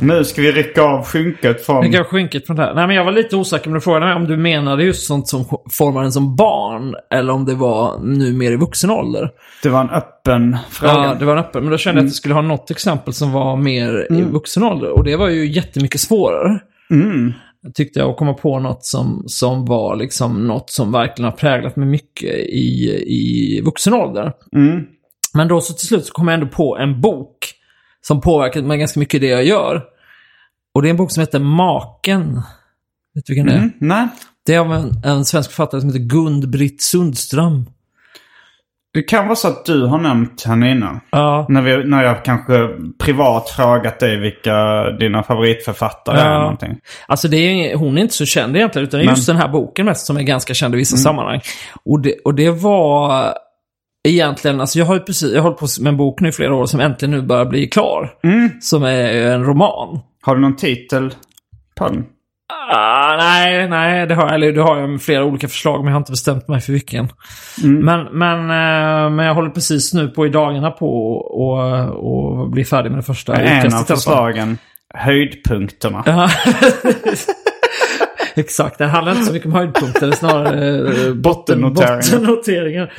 [0.00, 1.84] Nu ska vi rycka av skynket från...
[1.84, 2.74] Jag kan skynket från det här.
[2.74, 5.28] Nej, men jag var lite osäker, men du frågade mig om du menade just sånt
[5.28, 9.30] som formar en som barn, eller om det var nu mer i vuxen ålder.
[9.62, 10.92] Det var en öppen fråga.
[10.92, 11.62] Ja, det var en öppen.
[11.62, 14.62] Men då kände jag att jag skulle ha något exempel som var mer i vuxen
[14.62, 14.90] ålder.
[14.90, 16.58] Och det var ju jättemycket svårare.
[16.90, 17.32] Mm.
[17.74, 21.76] Tyckte jag att komma på något som, som var liksom något som verkligen har präglat
[21.76, 24.32] mig mycket i, i vuxen ålder.
[24.54, 24.84] Mm.
[25.34, 27.38] Men då så till slut så kom jag ändå på en bok
[28.06, 29.82] som påverkat mig ganska mycket i det jag gör.
[30.74, 32.34] Och det är en bok som heter Maken.
[33.14, 33.56] Vet du vilken det är?
[33.56, 33.72] Mm.
[33.78, 34.08] Nej.
[34.46, 37.66] Det är av en, en svensk författare som heter Gun-Britt Sundström.
[38.94, 41.00] Det kan vara så att du har nämnt henne innan.
[41.10, 41.46] Ja.
[41.48, 46.24] När, vi, när jag kanske privat frågat dig vilka dina favoritförfattare är.
[46.24, 46.30] Ja.
[46.30, 46.78] eller Någonting.
[47.08, 49.86] Alltså det är, hon är inte så känd egentligen, utan är just den här boken
[49.86, 51.40] mest som är ganska känd i vissa sammanhang.
[51.84, 53.32] Och det, och det var
[54.08, 56.32] egentligen, alltså jag har ju precis, jag har hållit på med en bok nu i
[56.32, 58.10] flera år som äntligen nu börjar bli klar.
[58.60, 59.98] Som är en roman.
[60.22, 61.14] Har du någon titel
[61.78, 62.04] på den?
[62.72, 64.34] Ah, nej, nej, det har jag.
[64.34, 66.72] Eller det har jag med flera olika förslag, men jag har inte bestämt mig för
[66.72, 67.08] vilken.
[67.64, 72.64] Men, men, eh, men jag håller precis nu på i dagarna på och, och bli
[72.64, 74.58] färdig med det första en av förslagen.
[74.94, 76.02] Höjdpunkterna.
[76.06, 76.30] Ja.
[78.36, 81.96] Exakt, det handlar inte så mycket om höjdpunkter, snarare eh, botten, Bottennoteringar.
[81.96, 82.92] bottennoteringar.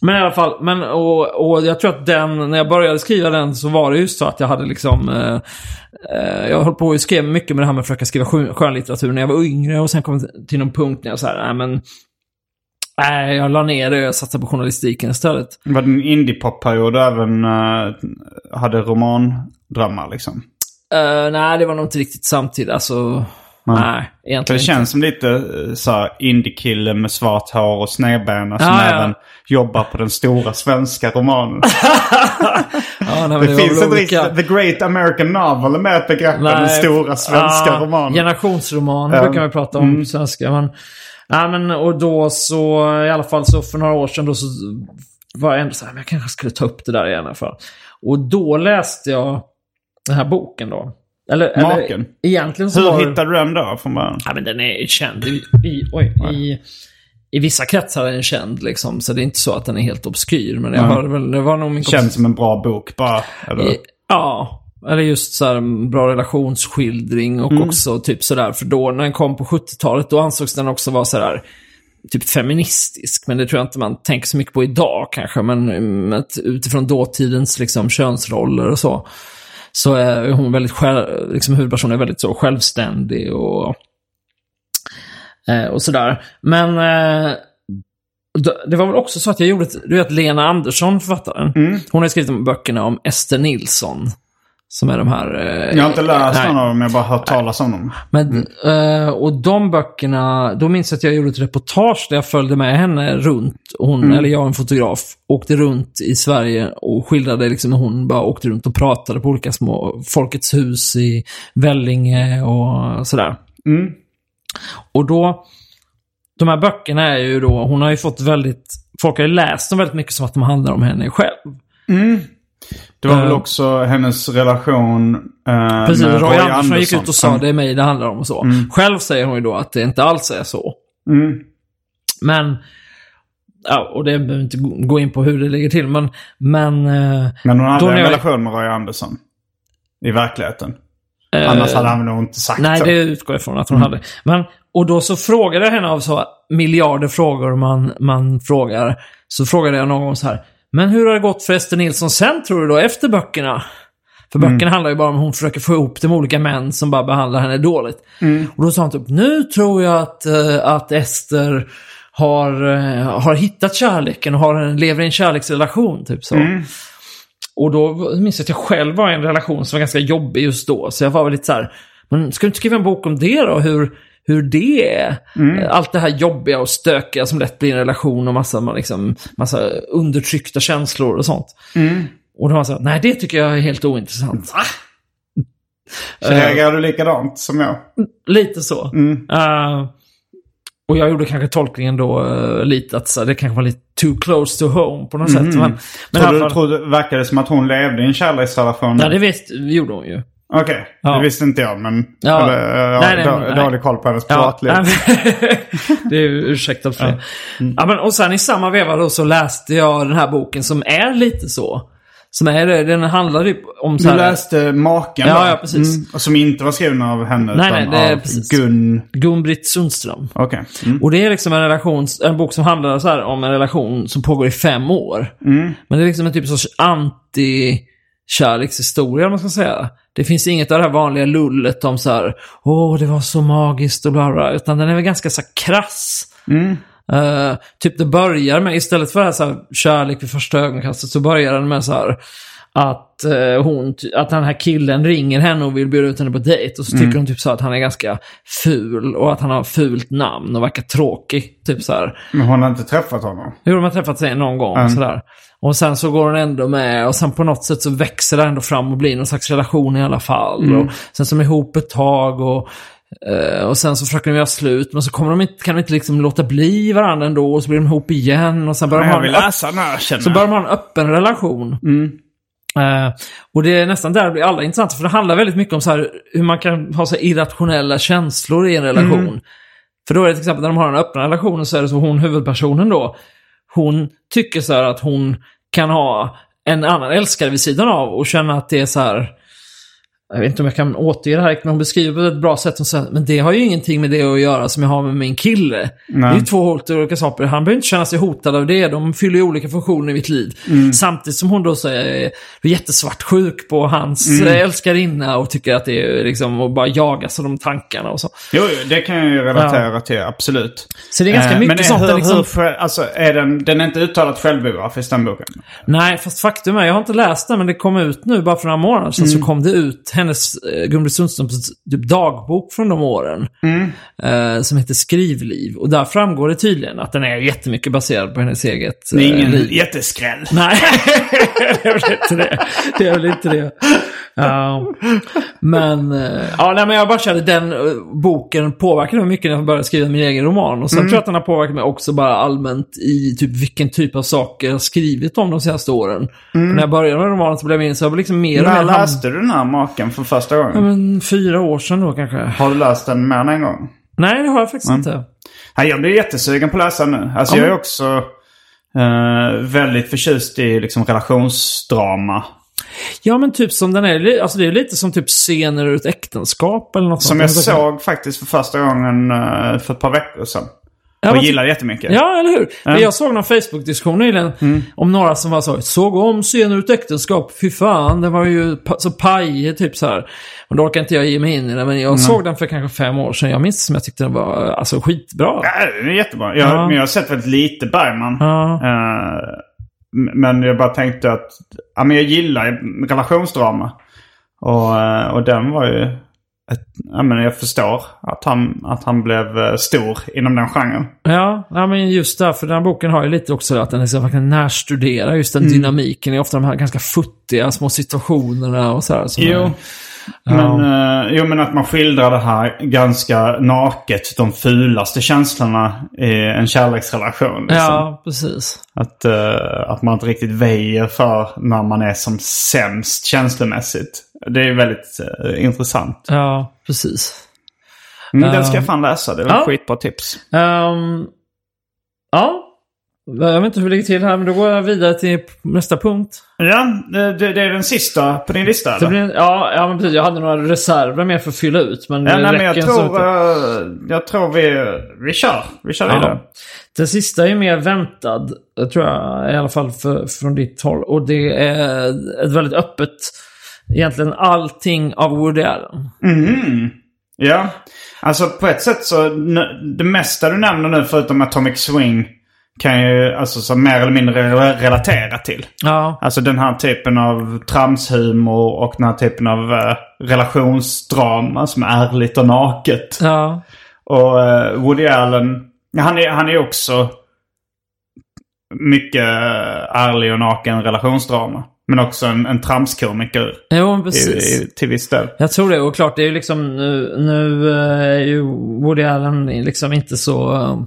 [0.00, 3.30] Men i alla fall, men, och, och jag tror att den, när jag började skriva
[3.30, 5.08] den så var det just så att jag hade liksom...
[5.08, 5.40] Eh,
[6.16, 8.54] eh, jag höll på och skrev mycket med det här med att försöka skriva skön-
[8.54, 11.26] skönlitteratur när jag var yngre och sen kom jag till någon punkt när jag så
[11.26, 11.80] här, nej men...
[13.02, 15.48] Nej, jag la ner det och jag satsade på journalistiken istället.
[15.64, 17.94] Var det en indiepop-period även uh,
[18.52, 20.42] hade romandrömmar liksom?
[20.94, 22.72] Eh, nej, det var nog inte riktigt samtidigt.
[22.72, 23.24] Alltså,
[23.66, 28.68] nej, egentligen det känns som lite uh, så indie-kille med svart hår och snedbena som
[28.68, 28.94] Ja, ja.
[28.94, 29.14] även
[29.46, 31.62] jobbar på den stora svenska romanen.
[33.00, 34.36] Ja, nej, det var finns inte riktigt...
[34.36, 38.12] The Great American Novel är mer ett begrepp än den stora svenska ja, romanen.
[38.12, 39.22] Generationsroman Ja.
[39.22, 40.50] brukar vi prata om på svenska.
[40.50, 40.70] Men,
[41.28, 44.46] nej, men, och då så, i alla fall så för några år sedan då så
[45.34, 47.26] var jag ändå så här, men jag kanske skulle ta upp det där igen i
[47.26, 47.56] alla fall.
[48.02, 49.42] Och då läste jag
[50.06, 50.92] den här boken då.
[51.32, 52.04] Eller, eller Maken?
[52.22, 54.18] egentligen så Hur var hittade du den då från början?
[54.24, 55.28] Ja, men den är känd i,
[55.64, 56.58] i, oj, i,
[57.36, 59.00] i vissa kretsar är den känd liksom.
[59.00, 60.58] Så det är inte så att den är helt obskyr.
[60.58, 63.22] Men jag väl, det var nog min kompis- Känns som en bra bok bara.
[63.48, 63.66] Eller?
[63.66, 63.74] Eh,
[64.08, 64.56] Ja,
[64.88, 68.52] eller just så här bra relationsskildring och också typ sådär.
[68.52, 71.42] För då när den kom på 70-talet då ansågs den också vara sådär
[72.10, 73.26] typ feministisk.
[73.26, 75.42] Men det tror jag inte man tänker så mycket på idag kanske.
[75.42, 79.06] Men mm, utifrån dåtidens liksom könsroller och så.
[79.72, 83.74] Så är hon väldigt själv, liksom huvudpersonen är väldigt så självständig och,
[85.48, 86.22] eh, och sådär.
[86.42, 87.34] Men eh,
[88.66, 91.52] det var väl också så att jag gjorde, ett- du vet Lena Andersson, författaren.
[91.90, 94.06] Hon har skrivit de böckerna om Ester Nilsson.
[94.72, 95.34] Som är de här...
[95.34, 97.92] eh, Jag har inte läst någon av dem, jag har bara hört talas om dem.
[98.10, 102.26] Men, eh, och de böckerna, då minns jag att jag gjorde ett reportage där jag
[102.26, 103.56] följde med henne runt.
[103.78, 108.22] Hon, eller jag, en fotograf, åkte runt i Sverige och skildrade liksom när hon bara
[108.22, 113.36] åkte runt och pratade på olika små Folkets hus i Vellinge och sådär.
[113.66, 113.92] Mm.
[114.92, 115.44] Och då,
[116.38, 118.64] de här böckerna är ju då, hon har ju fått väldigt,
[119.02, 121.54] folk har ju läst dem väldigt mycket som att de handlar om henne själv.
[123.00, 123.32] Det var väl Eh.
[123.36, 125.14] också hennes relation
[125.48, 127.40] eh, Precis, med Roy, Andersson gick ut och sa Mm.
[127.40, 128.46] det är mig det handlar om och så.
[128.70, 130.74] Själv säger hon ju då att det inte alls är så.
[131.10, 131.38] Mm.
[132.22, 132.56] Men,
[133.68, 134.56] ja, och det behöver inte
[134.86, 136.08] gå- in på hur det ligger till, men,
[136.38, 136.86] men...
[136.86, 139.16] eh, Men hon hade en jag- relation med Roy Andersson.
[140.04, 140.74] I verkligheten.
[141.48, 142.84] Annars hade han nog inte sagt Nej, så.
[142.84, 144.00] det utgår jag från att hon hade.
[144.24, 144.44] Men,
[144.74, 148.96] och då så frågade jag henne av så miljarder frågor man, man frågar.
[149.28, 150.42] Så frågade jag någon gång så här.
[150.72, 153.62] Men hur har det gått för Ester Nilsson sen tror du då, efter böckerna?
[154.32, 156.90] För böckerna handlar ju bara om att hon försöker få ihop de olika män som
[156.90, 157.98] bara behandlar henne dåligt.
[158.56, 161.68] Och då sa hon typ, nu tror jag att, eh, att Ester
[162.12, 166.04] har, eh, har hittat kärleken och har en, lever i en kärleksrelation.
[166.04, 166.34] Typ så.
[167.56, 170.42] Och då minns jag att jag själv var i en relation som var ganska jobbig
[170.42, 170.90] just då.
[170.90, 171.72] Så jag var väl lite så här,
[172.08, 173.58] men ska du inte skriva en bok om det då?
[173.58, 173.90] Hur,
[174.30, 175.16] hur det är?
[175.58, 179.16] Eh, Allt det här jobbiga och stökiga som lätt blir en relation och massa, liksom,
[179.36, 181.46] massa undertryckta känslor och sånt.
[182.38, 184.52] Och då var så nej det tycker jag är helt ointressant.
[186.22, 187.76] Så reagerar du likadant som jag?
[188.26, 188.84] Lite så.
[189.32, 189.86] Eh,
[190.88, 194.16] och jag gjorde kanske tolkningen då eh, lite att så, det kanske var lite too
[194.20, 195.42] close to home på något sätt.
[195.42, 195.78] Men,
[196.10, 198.98] men Tror du, fall- tror du, verkar det som att hon levde i en kärleksrelation?
[199.02, 200.22] Ja, det visst, gjorde hon ju.
[200.52, 201.14] Okej, Ja.
[201.16, 202.04] det visste inte jag men...
[202.20, 202.42] Ja.
[202.42, 203.64] Eller, ja, Nej, nej, då, nej.
[203.64, 204.72] dålig koll på hennes privatliv.
[206.10, 207.20] det är ursäktat för det.
[207.76, 210.82] Ja, men, och sen i samma veva då så läste jag den här boken som
[210.86, 211.82] är lite så.
[212.32, 214.30] Som är det, den handlar ju om så Du här...
[214.30, 216.14] läste Maken Ja, ja, precis.
[216.14, 218.48] Och som inte var skriven av henne Nej, utan nej, det är av precis.
[218.50, 219.02] Gun...
[219.12, 220.28] Gun-Britt Sundström.
[220.32, 220.62] Okej.
[220.86, 221.02] Mm.
[221.02, 224.08] Och det är liksom en relation, en bok som handlar så här om en relation
[224.08, 225.34] som pågår i fem år.
[225.46, 225.72] Mm.
[225.88, 226.66] Men det är liksom en typ sorts
[228.30, 229.90] anti-kärlekshistoria, om man ska säga.
[230.12, 233.40] Det finns inget av det här vanliga lullet om så här, åh, det var så
[233.42, 236.22] magiskt och bla bla, utan den är väl ganska så krass.
[237.12, 241.10] Eh, typ det börjar med, istället för det här, så här kärlek vid första ögonkastet,
[241.10, 242.16] så börjar den med så här
[242.72, 246.38] att, eh, hon, att den här killen ringer henne och vill bjuda ut henne på
[246.38, 246.74] dejt.
[246.78, 248.18] Och så tycker hon typ så att han är ganska
[248.64, 251.64] ful och att han har fult namn och verkar tråkig.
[251.66, 252.18] Typ så här.
[252.32, 253.52] Men hon har inte träffat honom?
[253.64, 254.76] Jo, de har träffat sig någon gång.
[254.88, 255.20] Sådär.
[255.62, 258.42] Och sen så går hon ändå med och sen på något sätt så växer det
[258.42, 260.64] ändå fram och blir någon slags relation i alla fall.
[260.80, 262.68] Och sen så är de ihop ett tag och,
[263.26, 264.92] eh, och sen så försöker de göra slut.
[264.92, 267.68] Men så kommer de inte, kan de inte liksom låta bli varandra ändå och så
[267.68, 268.68] blir de ihop igen.
[268.68, 271.78] Och sen börjar de ha en läsa känner så börjar man en öppen relation.
[272.76, 273.12] Eh,
[273.54, 274.92] och det är nästan där det blir alla intressant.
[274.92, 278.68] För det handlar väldigt mycket om så här, hur man kan ha så irrationella känslor
[278.68, 279.40] i en relation.
[280.08, 281.88] För då är det till exempel när de har en öppen relation så är det
[281.88, 283.16] så hon huvudpersonen då.
[283.74, 285.36] Hon tycker så här att hon
[285.70, 289.39] kan ha en annan älskare vid sidan av och känna att det är så här.
[290.32, 292.56] Jag vet inte om jag kan återge det här, men hon beskriver på ett bra
[292.56, 292.74] sätt.
[292.78, 295.16] Hon säger, men det har ju ingenting med det att göra som jag har med
[295.16, 295.90] min kille.
[296.06, 297.44] Det är ju två helt olika saker.
[297.44, 298.88] Han behöver inte känna sig hotad av det.
[298.88, 300.52] De fyller ju olika funktioner i mitt liv.
[300.94, 302.30] Samtidigt som hon då säger,
[302.62, 304.56] är jättesvartsjuk på hans mm.
[304.56, 308.28] älskarinna och tycker att det är liksom att bara jagas av de tankarna och så.
[308.52, 310.86] Jo, jo, det kan jag ju relatera till, absolut.
[311.10, 312.62] Så det är ganska Eh, mycket men sånt hur, liksom...
[312.62, 315.46] hur, alltså, är den, den är inte uttalat självbiografisk den boken?
[315.84, 318.56] Nej, fast faktum är, jag har inte läst den, men det kom ut nu bara
[318.56, 319.28] för några månader sedan.
[319.28, 323.46] Så kom det ut hennes, eh, Gun-Britt Sundströms typ dagbok från de åren.
[324.22, 325.76] Eh, som heter Skrivliv.
[325.76, 329.32] Och där framgår det tydligen att den är jättemycket baserad på hennes eget Det är
[329.32, 329.72] eh, ingen liv.
[329.72, 330.38] jätteskräll.
[330.52, 330.76] Nej,
[331.82, 332.58] det är väl inte det.
[332.98, 333.70] Det är väl inte det.
[334.46, 334.86] Ja.
[335.60, 337.78] men, eh, ja, nej, men jag bara kände den eh,
[338.22, 340.82] boken påverkade mig mycket när jag började skriva min egen roman.
[340.82, 343.90] Och sen tror jag att den har påverkat mig också bara allmänt i typ vilken
[343.90, 346.22] typ av saker jag har skrivit om de senaste åren.
[346.54, 348.58] Och när jag började med romanen så blev jag in så jag var liksom mer
[348.62, 348.92] och När mer...
[348.92, 350.72] ham- läste du den här maken för första gången?
[350.74, 352.36] Ja, men fyra år sedan då kanske.
[352.36, 353.88] Har du läst den mer än en gång?
[354.18, 355.22] Nej, det har jag faktiskt inte.
[355.76, 357.32] Ja, jag blir jättesugen på att läsa nu.
[357.36, 358.22] Alltså Ja, jag är men- också
[358.96, 362.44] eh, väldigt förtjust i liksom, relationsdrama.
[363.22, 364.40] Ja, men typ som den är.
[364.42, 367.40] Alltså det är lite som typ scener ur ett äktenskap eller något Som sånt.
[367.40, 370.64] jag såg faktiskt för första gången eh, för ett par veckor sedan.
[371.22, 372.12] Ja, och ty- gillade jättemycket.
[372.12, 372.68] Ja, eller hur?
[372.84, 374.52] Men Jag såg någon Facebook-diskussion nyligen
[374.96, 377.52] om några som var så Såg om scener ur ett äktenskap.
[377.60, 380.26] Fy fan, den var ju så pajig typ så här.
[380.68, 381.84] Och då orkar inte jag ge mig in i det.
[381.84, 383.50] Men jag såg den för kanske fem år sedan.
[383.50, 385.46] Jag minns som jag tyckte den var alltså skitbra.
[385.62, 385.72] Ja,
[386.04, 386.56] det är jättebra.
[386.56, 386.86] Jag, Ja.
[386.86, 388.36] Men jag har sett väldigt lite Bergman.
[388.40, 388.80] Ja.
[388.82, 389.60] M-
[390.12, 391.48] men jag bara tänkte att
[391.96, 393.92] ja, men jag gillar relationsdrama.
[394.60, 396.02] Och, eh, och den var ju...
[396.72, 401.06] Ett, ja, men jag förstår att han, att han blev eh, stor inom den genren.
[401.22, 404.22] Ja, ja, men just därför den här boken har ju lite också att den liksom
[404.22, 406.32] verkligen närstuderar just den dynamiken.
[406.32, 409.26] Det är ofta de här ganska futtiga små situationerna och så här.
[409.26, 409.60] Som Jo.
[409.60, 409.70] är,
[410.44, 414.36] Men, eh, jo, men att man skildrar det här ganska naket.
[414.36, 417.62] De fulaste känslorna i en kärleksrelation.
[417.62, 417.76] Liksom.
[417.76, 418.78] ja, precis.
[418.94, 424.22] Att, eh, att man inte riktigt väjer för när man är som sämst känslomässigt.
[424.46, 426.26] Det är väldigt eh, intressant.
[426.28, 427.46] Ja, precis.
[428.32, 429.34] Men den ska jag fan läsa.
[429.34, 430.36] Det är ett skitbra tips.
[430.52, 431.26] Ehm,
[432.32, 432.69] ja,
[433.38, 435.96] jag vet inte hur det ligger till här, men då går jag vidare till nästa
[435.96, 436.42] punkt.
[436.58, 439.08] Ja, det, det är den sista på din lista eller?
[439.08, 440.14] blir, ja, ja, men precis.
[440.14, 443.06] Jag hade några reserver mer för att fylla ut, men Ja, nej, men jag tror,
[443.06, 443.22] inte.
[443.22, 444.84] eh, jag tror vi,
[445.26, 445.64] vi kör.
[445.82, 446.38] Vi kör vidare.
[446.42, 446.50] Ja.
[446.96, 448.48] Den sista är mer väntad,
[448.92, 451.04] tror jag, i alla fall för, från ditt håll.
[451.04, 452.08] Och det är
[452.44, 453.16] ett väldigt öppet,
[453.96, 456.08] egentligen allting av Woody Allen.
[457.36, 457.68] Ja,
[458.20, 459.28] alltså på ett sätt så
[459.98, 462.26] det mesta du nämner nu förutom Atomic Swing
[462.80, 465.66] kan ju alltså så mer eller mindre re- relatera till.
[465.82, 471.82] Ja, Alltså den här typen av tramshumor och den här typen av eh, relationsdrama som
[471.82, 473.18] är ärligt och naket.
[473.22, 473.62] ja,
[474.04, 475.64] Och eh, Woody Allen,
[475.98, 477.08] han är, han är också
[478.74, 481.64] mycket eh, ärlig och naken relationsdrama.
[481.88, 484.60] Men också en, en tramskomiker Jo, i, precis.
[484.62, 485.28] i, till viss del.
[485.38, 485.80] Jag tror det.
[485.80, 488.42] Och klart, det är ju liksom nu, nu eh, är ju
[488.82, 490.82] Woody Allen liksom inte så uh,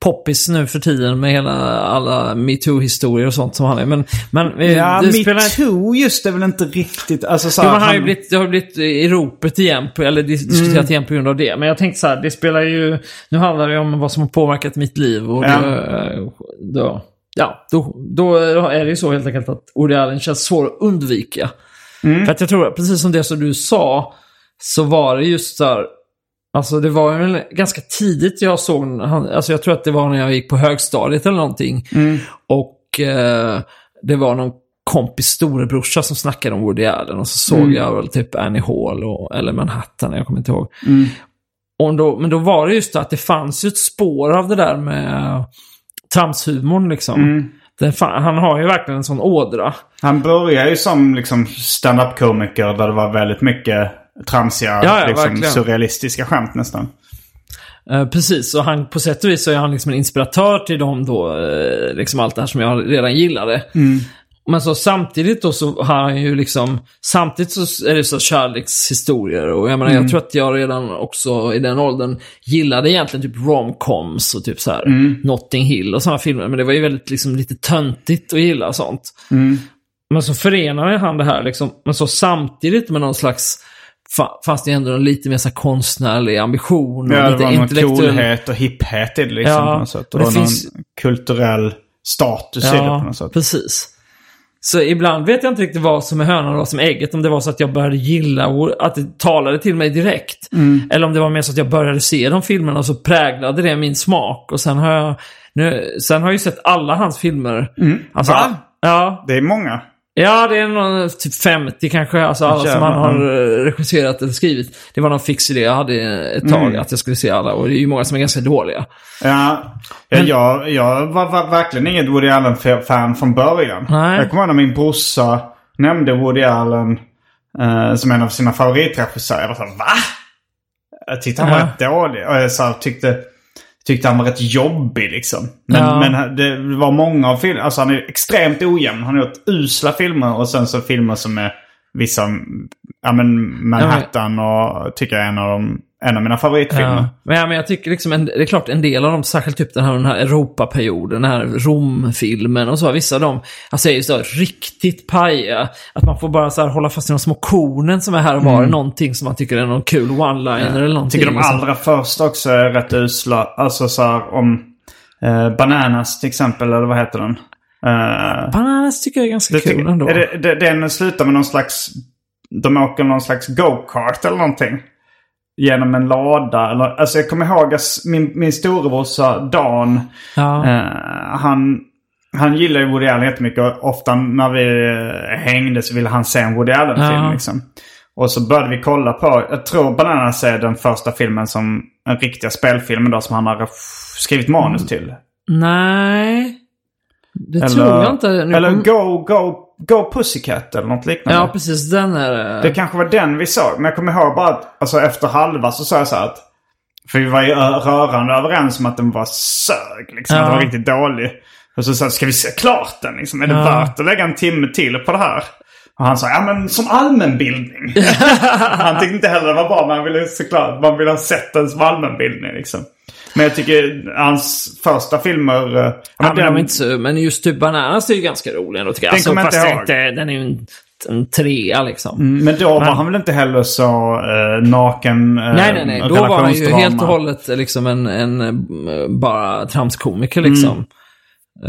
[0.00, 3.86] poppis nu för tiden med hela alla metoo-historier och sånt som han är.
[3.86, 7.24] Men, men eh, Ja, metoo just är väl inte riktigt...
[7.24, 10.22] Alltså, så Jo, han har ju blivit, det har blivit i ropet igen, på, eller
[10.22, 10.90] dis- diskuterat Mm.
[10.90, 11.56] igen på grund av det.
[11.56, 12.98] Men jag tänkte så här, det spelar ju...
[13.30, 15.30] Nu handlar det om vad som har påverkat mitt liv.
[15.30, 15.60] Och Ja.
[15.60, 16.30] det,
[16.74, 17.02] då,
[17.36, 18.36] ja, då, då
[18.68, 21.50] är det ju så helt enkelt att Woody Allen känns svår att undvika.
[22.04, 22.24] Mm.
[22.26, 24.14] För att jag tror, precis som det som du sa,
[24.62, 25.84] så var det just där...
[26.52, 30.08] Alltså det var ju ganska tidigt jag såg han, Alltså jag tror att det var
[30.08, 31.86] när jag gick på högstadiet eller någonting.
[31.94, 32.18] Mm.
[32.48, 33.60] Och eh,
[34.02, 34.52] det var någon
[34.90, 37.18] kompis storebrorsa som snackade om Woody Allen.
[37.18, 37.72] Och så såg Mm.
[37.74, 40.68] jag väl typ Annie Hall och, eller Manhattan, jag kommer inte ihåg.
[40.86, 41.06] Mm.
[41.78, 44.48] Och då, men då var det just det att det fanns ju ett spår av
[44.48, 45.44] det där med
[46.14, 47.20] tramshumorn liksom.
[47.22, 47.48] Mm.
[47.80, 49.74] Den fa- han har ju verkligen en sån ådra.
[50.02, 53.92] Han började ju som liksom stand-up-komiker där det var väldigt mycket
[54.26, 55.52] tramsiga, Ja, ja, liksom, verkligen.
[55.52, 56.88] surrealistiska skämt nästan.
[57.90, 60.78] Eh, precis, och han, på sätt och vis så är han liksom en inspiratör till
[60.78, 63.64] dem då, eh, liksom allt det här som jag redan gillade.
[64.50, 69.46] Men så samtidigt då så har han ju liksom, samtidigt så är det så kärlekshistorier
[69.48, 73.46] och jag menar jag tror att jag redan också i den åldern gillade egentligen typ
[73.46, 74.84] romcoms och typ så här
[75.26, 76.48] Notting Hill och sådana filmer.
[76.48, 79.02] Men det var ju väldigt liksom lite töntigt att gilla sånt.
[80.10, 83.58] Men så förenade han det här liksom, men så samtidigt med någon slags
[84.18, 87.10] fa- Fanns det ändå en lite mer så konstnärlig ambition.
[87.10, 89.78] och Ja, det lite var någon intellektuell- coolhet och hipphet i det liksom Ja, på
[89.78, 90.14] något sätt.
[90.14, 91.74] och Det det var finns- någon kulturell
[92.06, 93.32] status i det på något sätt.
[93.32, 93.94] precis.
[94.60, 97.14] Så ibland vet jag inte riktigt vad som är hönan och vad som är ägget.
[97.14, 100.52] Om det var så att jag började gilla och att det talade till mig direkt.
[100.52, 100.82] Mm.
[100.90, 103.62] Eller om det var mer så att jag började se de filmerna och så präglade
[103.62, 104.52] det min smak.
[104.52, 105.14] Och sen har jag,
[105.54, 107.68] nu, sen har jag ju sett alla hans filmer.
[108.12, 108.54] Alltså, Va?
[108.80, 109.82] Ja, Det är många.
[110.22, 112.20] Ja, det är någon, typ 50 kanske.
[112.22, 114.76] Alltså alla som Jävlar, han har eh, regisserat eller skrivit.
[114.94, 115.94] Det var någon fix idé jag hade
[116.30, 116.80] ett tag, Mm.
[116.80, 117.52] att jag skulle se alla.
[117.52, 118.84] Och det är ju många som är ganska dåliga.
[119.22, 119.62] Ja,
[120.08, 123.86] ja jag, jag var, var verkligen inget Woody Allen-fan från början.
[123.88, 124.18] Nej.
[124.18, 125.40] Jag kommer ihåg när min brorsa
[125.78, 126.98] nämnde Woody Allen
[127.60, 129.40] eh, som en av sina favoritregissörer.
[129.40, 129.84] Jag var såhär, va?
[131.06, 131.64] Jag tyckte han var Ja.
[131.66, 132.28] rätt dålig.
[132.28, 133.16] Och jag så här, tyckte,
[133.88, 135.48] tyckte han var rätt jobbig liksom.
[135.68, 136.00] Men, Ja.
[136.00, 139.02] men det var många av filmerna, alltså han är extremt ojämn.
[139.02, 141.52] Han har gjort usla filmer och sen så filmer som är
[141.94, 142.22] vissa,
[143.02, 143.28] ja men
[143.68, 146.96] Manhattan och tycker jag är en av, de, en av mina favoritfilmer.
[146.96, 147.08] Ja.
[147.22, 149.56] Men, ja, men jag tycker liksom, en, det är klart en del av dem, särskilt
[149.56, 153.40] typ den här, den här Europaperioden, den här Romfilmen och så, vissa av dem,
[153.70, 155.68] alltså är ju så riktigt pajiga.
[155.92, 158.36] Att man får bara så här hålla fast i de små kornen som är här
[158.36, 161.20] och var, någonting som man tycker är någon kul one-liner eller någonting.
[161.20, 163.44] tycker de allra första också är rätt usla.
[163.56, 164.64] Alltså så här om
[165.22, 167.30] eh, Bananas till exempel, eller vad heter den?
[167.86, 170.08] Eh, Bananas tycker jag är ganska det kul ändå.
[170.08, 171.88] är det, det, den slutar med någon slags...
[172.62, 174.78] De åker någon slags go-kart eller någonting.
[175.58, 176.70] Genom en lada.
[176.70, 180.00] Eller, alltså jag kommer ihåg att min, min storebrorsa Dan.
[180.36, 180.66] Ja.
[180.66, 181.80] Eh, han,
[182.36, 183.58] han gillar ju Woody Allen jättemycket.
[183.58, 187.24] Och ofta när vi eh, hängde så ville han se en Woody Allen-film.
[187.24, 187.32] Ja.
[187.32, 187.62] Liksom.
[188.16, 192.16] Och så började vi kolla på, jag tror Bananas är den första filmen som, en
[192.16, 193.68] riktiga spelfilmen då som han har
[194.18, 195.14] skrivit manus till.
[195.48, 196.57] Nej.
[197.40, 198.28] Det Eller, tror jag inte.
[198.44, 201.40] Nu eller kom- Go, Go, Go Pussycat eller något liknande.
[201.40, 201.90] Ja, precis.
[201.90, 202.60] Den är det.
[202.62, 203.72] Det kanske var den vi såg.
[203.76, 206.38] Men jag kommer ihåg bara att alltså, efter halva så sa jag så här att...
[207.10, 210.14] För vi var ju ö- rörande överens om att den var sög.
[210.16, 210.42] Liksom, Ja.
[210.42, 211.30] Att den var riktigt dålig.
[211.76, 213.16] Och så sa jag, ska vi se klart den?
[213.16, 213.42] Liksom?
[213.42, 213.64] Är det Ja.
[213.64, 215.44] värt att lägga en timme till på det här?
[215.98, 217.94] Och han sa, ja men som allmänbildning.
[218.60, 221.52] han tyckte inte heller det var bra, men han ville såklart, man ville ha sett
[221.52, 222.80] den som allmänbildning liksom.
[223.34, 225.76] Men jag tycker hans första filmer...
[225.76, 228.92] eh, Ja, men, den- inte så, men just typ Bananas är ju ganska rolig ändå
[228.92, 229.12] tycker jag.
[229.24, 230.66] Den Alltså, fast inte inte, den är ju en,
[231.08, 232.20] en trea liksom.
[232.20, 235.86] Mm, Men då var Men- han väl inte heller så eh, naken eh, Nej, nej,
[235.86, 236.02] nej.
[236.08, 238.40] Då var han ju helt och hållet liksom en, en
[238.88, 240.84] eh, bara tramskomiker liksom.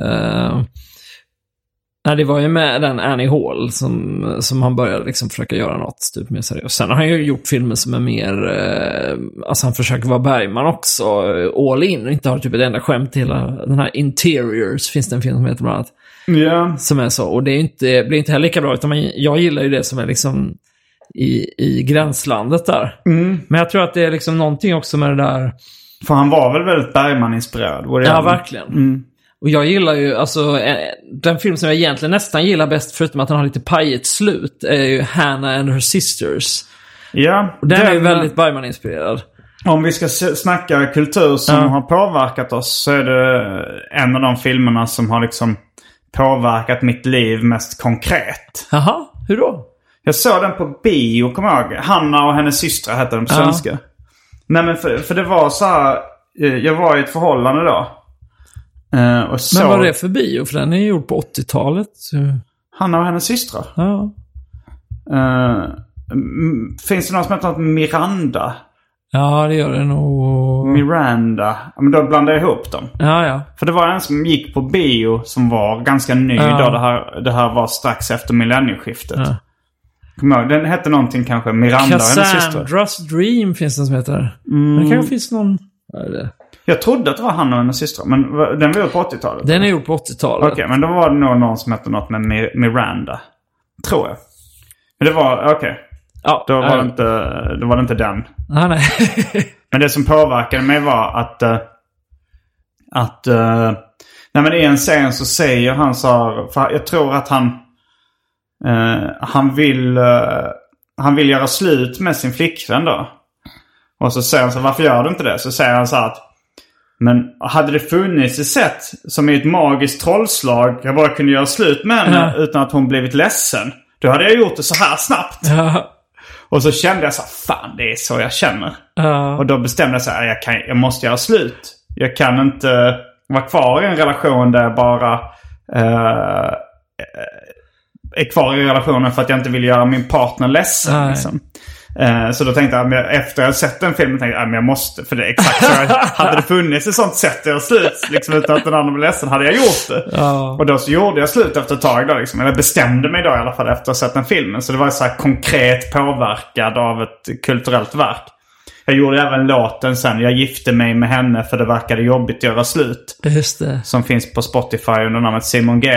[0.03, 0.61] Eh,
[2.09, 5.77] nej, det var ju med den Annie Hall som, som han började liksom försöka göra
[5.77, 6.75] något typ mer seriöst.
[6.75, 10.65] Sen har han ju gjort filmer som är mer, eh, alltså han försöker vara Bergman
[10.65, 14.89] också, eh, all in och inte har typ ett enda skämt till den här Interiors,
[14.89, 15.87] finns det en film som heter bland annat.
[16.27, 16.77] Ja.
[16.77, 17.29] Som är så.
[17.29, 18.73] Och det är inte, blir inte heller lika bra.
[18.73, 20.53] Utan man, jag gillar ju det som är liksom
[21.15, 22.95] i, i gränslandet där.
[23.47, 25.53] Men jag tror att det är liksom någonting också med det där.
[26.07, 28.05] För han var väl väldigt Bergman-inspirerad?
[28.05, 28.65] Ja, verkligen.
[29.41, 30.77] Och jag gillar ju, alltså eh,
[31.21, 34.63] den film som jag egentligen nästan gillar bäst, förutom att den har lite pajigt slut,
[34.63, 36.61] är ju Hannah and her sisters.
[37.11, 37.57] Ja.
[37.61, 39.21] Och den, är ju den- väldigt Bergman-inspirerad.
[39.65, 41.61] Om vi ska snacka kultur som Ja.
[41.61, 45.57] har påverkat oss så är det en av de filmerna som har liksom
[46.17, 48.67] påverkat mitt liv mest konkret.
[48.71, 49.65] Jaha, hur då?
[50.03, 51.73] Jag såg den på bio, kommer jag ihåg.
[51.83, 53.43] Hanna och hennes systrar hette den på Ja.
[53.43, 53.77] svenska.
[54.47, 55.97] Nej men för, för det var så här.
[56.41, 57.98] eh, Jag var i ett förhållande då.
[58.93, 60.45] Eh, och så, Men vad är det för bio?
[60.45, 61.87] För den är ju gjord på 80-talet.
[61.93, 62.17] så-
[62.77, 63.65] Hanna och hennes systrar.
[63.75, 64.13] Ja.
[66.11, 68.55] Mm, finns det någon som heter något Miranda?
[69.11, 70.67] ja, det gör det nog.
[70.67, 71.57] Miranda.
[71.81, 72.83] Men då blandar jag ihop dem.
[72.99, 73.41] Ja, ja.
[73.59, 76.57] För det var en som gick på bio som var ganska ny Ja.
[76.65, 76.69] då.
[76.71, 79.19] Det här, det här var strax efter millennieskiftet.
[79.19, 79.35] Ja.
[80.21, 82.33] Ihåg, Den hette någonting kanske Miranda och hennes.
[82.33, 84.37] Cassandras Dream finns det som heter.
[84.47, 84.75] Mm.
[84.75, 85.57] Men det kanske finns någon...
[85.93, 86.29] Vad är det?
[86.69, 88.05] Jag trodde att det var han och hennes systrar.
[88.05, 88.21] Men
[88.59, 89.47] den var ju på 80-talet.
[89.47, 90.51] Den är gjord på 80-talet.
[90.53, 93.21] Okej, men då var det nog någon som hette något med Mi- Miranda.
[93.87, 94.17] Tror jag.
[94.99, 95.79] Men det var, okej.
[96.23, 96.75] Ja, Då, var ja.
[96.75, 97.03] det inte,
[97.61, 98.23] då var det inte den.
[98.49, 98.81] Nej, nej.
[99.71, 101.41] Men det som påverkade mig var att...
[101.41, 101.57] eh,
[102.91, 103.27] att...
[103.27, 103.71] eh,
[104.33, 107.45] nej men i en scen så säger han så här, för jag tror att han...
[108.65, 109.97] eh, han vill...
[109.97, 110.03] eh,
[111.01, 113.09] han vill göra slut med sin flickvän då.
[113.99, 115.39] Och så säger han så här, varför gör du inte det?
[115.39, 116.17] Så säger han så här att...
[116.99, 121.45] Men hade det funnits ett sätt som i ett magiskt trollslag jag bara kunde göra
[121.45, 122.43] slut med henne Ja.
[122.43, 123.73] utan att hon blivit ledsen.
[124.01, 125.39] Då hade jag gjort det så här snabbt.
[125.41, 125.95] ja.
[126.49, 128.75] Och så kände jag så här, fan det är så jag känner.
[128.93, 129.37] Ja.
[129.37, 131.75] Och då bestämde jag så här, jag, kan, jag måste göra slut.
[131.95, 132.95] Jag kan inte
[133.27, 135.13] vara kvar i en relation där jag bara
[135.75, 136.53] eh,
[138.15, 141.07] är kvar i relationen för att jag inte vill göra min partner ledsen.
[141.09, 141.39] Liksom.
[141.99, 145.03] Eh, så då tänkte jag, efter jag sett den filmen, tänkte jag att jag måste.
[145.05, 145.71] För det är exakt så.
[145.81, 145.87] jag-
[146.25, 149.05] hade det funnits ett sånt sätt att göra slut, liksom, utan att den andra blir
[149.07, 150.03] ledsen, hade jag gjort det.
[150.11, 150.51] Ja.
[150.59, 152.07] Och då så gjorde jag slut efter ett tag.
[152.07, 152.41] Då, liksom.
[152.41, 154.61] Eller bestämde mig då i alla fall efter att ha sett den filmen.
[154.61, 158.21] Så det var så här konkret påverkad av ett kulturellt verk.
[158.85, 160.19] Jag gjorde även låten sen.
[160.19, 163.19] Jag gifte mig med henne för det verkade jobbigt att göra slut.
[163.83, 165.89] Som finns på Spotify under namnet Simon G.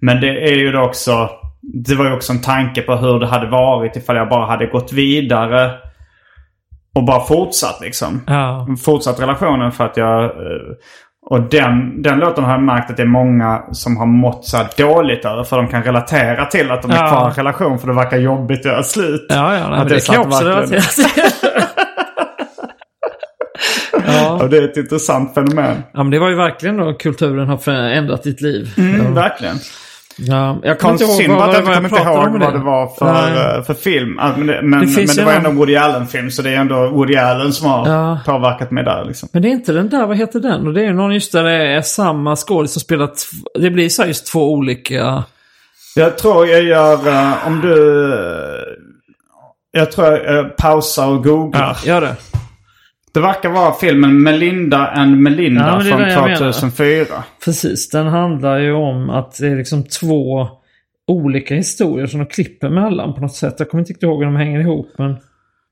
[0.00, 1.30] Men det är ju då också...
[1.86, 4.66] Det var ju också en tanke på hur det hade varit ifall jag bara hade
[4.66, 5.70] gått vidare.
[6.94, 8.20] Och bara fortsatt liksom.
[8.26, 8.66] Ja.
[8.84, 10.24] Fortsatt relationen för att jag...
[10.24, 10.30] eh,
[11.30, 14.56] Och den, den låten har jag märkt att det är många som har mått så
[14.56, 15.42] här dåligt över.
[15.44, 17.08] För de kan relatera till att de är Ja.
[17.08, 19.26] kvar i en relation för det verkar jobbigt att göra slut.
[19.28, 19.70] Ja, ja.
[19.70, 20.80] Nej, Att det, kan jag också relatera
[24.06, 24.42] ja.
[24.42, 25.82] Och det är ett intressant fenomen.
[25.92, 28.74] ja, men det var ju verkligen då kulturen har förändrat ditt liv.
[28.78, 29.56] Mm, Verkligen.
[30.16, 32.58] Ja, jag kommer inte ihåg vad, att jag kommer jag inte pratade ihåg vad det
[32.58, 33.34] var Nej.
[33.34, 34.18] för, eh, för film.
[34.18, 36.56] Alltså, men det, men, Det det, men det var ändå Woody Allen-film så det är
[36.56, 38.18] ändå Woody Allen som har Ja.
[38.26, 39.28] påverkat mig där liksom.
[39.32, 40.66] Men det är inte den där, vad heter den?
[40.66, 43.10] Och det är någon just där det är samma skådis som spelar...
[43.60, 45.24] Det blir så just två olika...
[45.96, 47.74] Jag tror jag gör, eh, om du...
[49.70, 51.76] Jag tror jag pausar och googlar.
[51.84, 52.16] Gör det.
[53.14, 56.36] Det verkar vara filmen Melinda and Melinda Ja, från det jag menar.
[56.36, 57.06] 2004.
[57.44, 60.48] Precis, den handlar ju om att det är liksom två
[61.06, 63.54] olika historier som de klipper mellan på något sätt.
[63.58, 65.16] Jag kommer inte riktigt ihåg hur de hänger ihop men...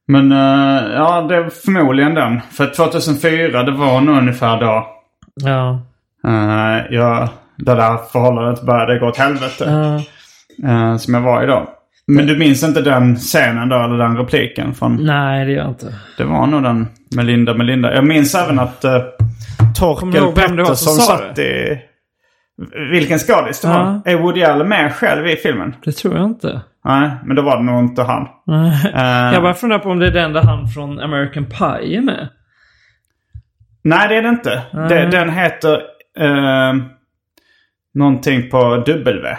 [0.07, 2.41] Men eh, ja, det är förmodligen den.
[2.51, 4.87] För 2004, det var nog ungefär då
[5.35, 5.81] Ja.
[6.27, 9.65] uh, jag, det där förhållandet började gå åt helvete.
[10.65, 11.69] Eh, som jag var i då.
[12.07, 14.75] Men du minns inte den scenen då, eller den repliken?
[14.75, 15.95] Från, nej, det gör jag inte.
[16.19, 17.95] Det var nog den Melinda Melinda.
[17.95, 18.91] Jag minns även att uh,
[19.79, 21.79] Torkel Pettersson sa satt i...
[22.93, 24.03] Vilken skådis det var?
[24.05, 25.75] Är Woody Allen med själv i filmen?
[25.85, 26.61] Det tror jag inte.
[26.85, 28.23] Nej, men då var det nog inte han.
[28.95, 32.03] Eh, Jag bara funderar på om det är den där han från American Pie är
[32.03, 32.29] med.
[33.85, 34.63] Nej, det är det inte.
[34.73, 35.77] Det, den heter
[36.21, 36.83] uh,
[37.95, 39.37] någonting på W.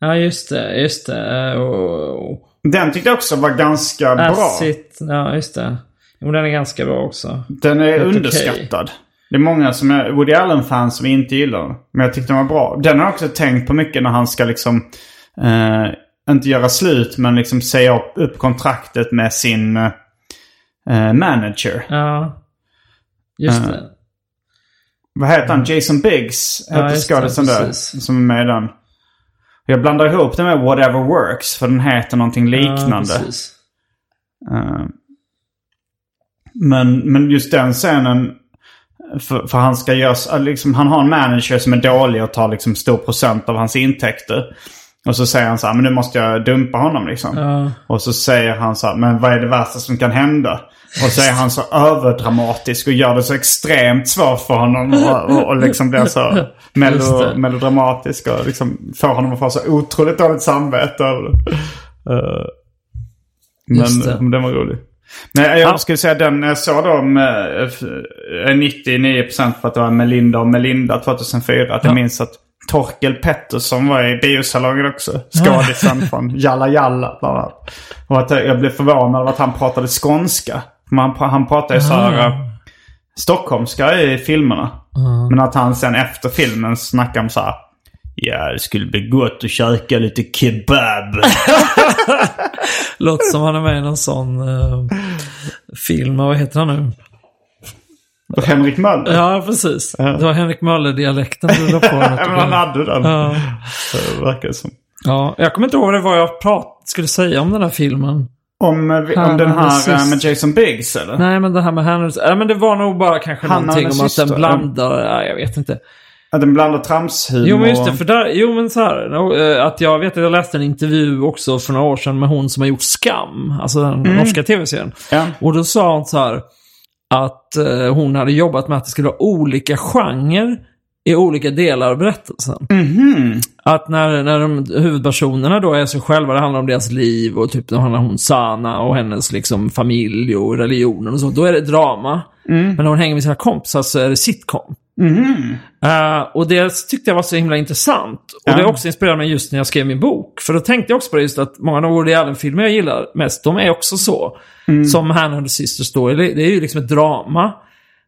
[0.00, 0.80] Ja, just det.
[0.80, 1.56] Just det.
[1.56, 2.42] Och...
[2.62, 4.26] Den tyckte jag också var ganska bra.
[4.26, 4.76] Acid.
[5.00, 5.76] Ja, just det.
[6.20, 7.42] Jo, den är ganska bra också.
[7.48, 8.90] Den är Helt underskattad.
[9.30, 11.76] Det är många som är Woody Allen-fans som inte gillar den.
[11.92, 12.80] Men jag tyckte den var bra.
[12.82, 14.76] Den har jag också tänkt på mycket när han ska liksom...
[15.42, 15.84] eh,
[16.30, 21.84] inte göra slut men liksom säga upp, upp kontraktet med sin eh, manager.
[21.88, 22.42] Ja.
[23.38, 23.72] Just Ja.
[23.72, 23.82] det.
[25.14, 25.64] Vad heter han?
[25.64, 27.72] Jason Biggs Ja, heter skådisen där.
[27.72, 28.68] Som är med i den.
[29.66, 31.56] Jag blandar ihop den med Whatever Works.
[31.56, 33.06] För den heter någonting Ja, liknande.
[33.18, 33.52] precis.
[36.60, 38.32] Men, men just den scenen.
[39.20, 42.48] För, för han ska göra, liksom, han har en manager som är dålig och tar
[42.48, 44.44] liksom stor procent av hans intäkter.
[45.06, 47.36] Och så säger han så här, men nu måste jag dumpa honom liksom.
[47.36, 47.70] Ja.
[47.86, 50.60] Och så säger han så här, men vad är det värsta som kan hända?
[51.04, 54.94] Och så är han så överdramatisk och gör det så extremt svårt för honom.
[54.94, 59.68] Och, och, och liksom blir så melo, melodramatisk och liksom får honom att få så
[59.68, 61.04] otroligt dåligt samvete.
[62.10, 62.46] Eh,
[63.66, 64.16] det.
[64.20, 64.78] men den var rolig.
[65.34, 65.78] Men jag Ja.
[65.78, 67.68] skulle säga den jag såg då med eh,
[68.54, 71.74] 99% för att det var Melinda och Melinda 2004.
[71.74, 71.94] Att jag Ja.
[71.94, 72.30] minns att
[72.70, 75.20] Torkel Pettersson var i biosalongen också.
[75.44, 77.70] Skådisen från Jalla Jalla bland annat.
[78.06, 80.62] Och att jag blev förvånad över att han pratade skånska.
[80.90, 82.26] Man, han pratar ju så här...
[82.26, 82.32] eh,
[83.18, 84.70] Stockholmska i filmerna.
[85.30, 87.54] Men att han sen efter filmen snackar om så här.
[88.18, 91.14] Ja, det skulle bli gott att käka lite kebab.
[92.98, 94.84] Låter som han är med i någon sån eh,
[95.86, 96.16] film.
[96.16, 96.90] Vad heter han nu?
[98.44, 99.14] Henrik Möller.
[99.14, 99.92] Ja, precis.
[99.98, 101.86] Det var Henrik Möller-dialekten du la på.
[101.96, 103.02] Ja, men han hade den.
[103.04, 103.36] Ja.
[103.92, 104.70] Det verkar som.
[105.04, 107.68] Ja, jag kommer inte ihåg vad det var jag prat skulle säga om den här
[107.68, 108.28] filmen.
[108.60, 111.18] Om, eh, vi- om den här eh, med Jason Biggs eller?
[111.18, 112.10] Nej, men det här med Henry...
[112.16, 115.00] Ja, men det var nog bara kanske Han och någonting om att den blandar...
[115.04, 115.78] Ja, jag vet inte.
[116.30, 117.48] Att den blandar tramshumor.
[117.48, 117.92] Jo, men just det.
[117.92, 119.56] För där, jo, men så här.
[119.58, 122.28] eh, Att jag vet att jag läste en intervju också för några år sedan med
[122.28, 123.54] hon som har gjort Skam.
[123.62, 124.92] Alltså den norska tv-serien.
[125.10, 125.26] Ja.
[125.40, 126.42] Och då sa hon så här
[127.14, 130.56] att eh, hon hade jobbat med att det skulle vara olika genrer
[131.08, 132.66] i olika delar av berättelsen.
[133.62, 137.50] Att när, när de, huvudpersonerna då är sig själva, det handlar om deras liv och
[137.50, 141.30] typ det handlar om hon Sana och hennes liksom familj och religionen och så.
[141.30, 142.22] Då är det drama.
[142.76, 144.74] Men när hon hänger med sina kompisar så är det sitcom.
[145.84, 148.20] Eh, och det tyckte jag var så himla intressant.
[148.46, 150.40] Och det också inspirerade mig just när jag skrev min bok.
[150.40, 153.06] För då tänkte jag också på det just att många av Woody Allen-filmer jag gillar
[153.14, 154.38] mest, de är också så.
[154.84, 156.08] Som Han and the Sisters då.
[156.08, 157.54] Det är ju liksom ett drama.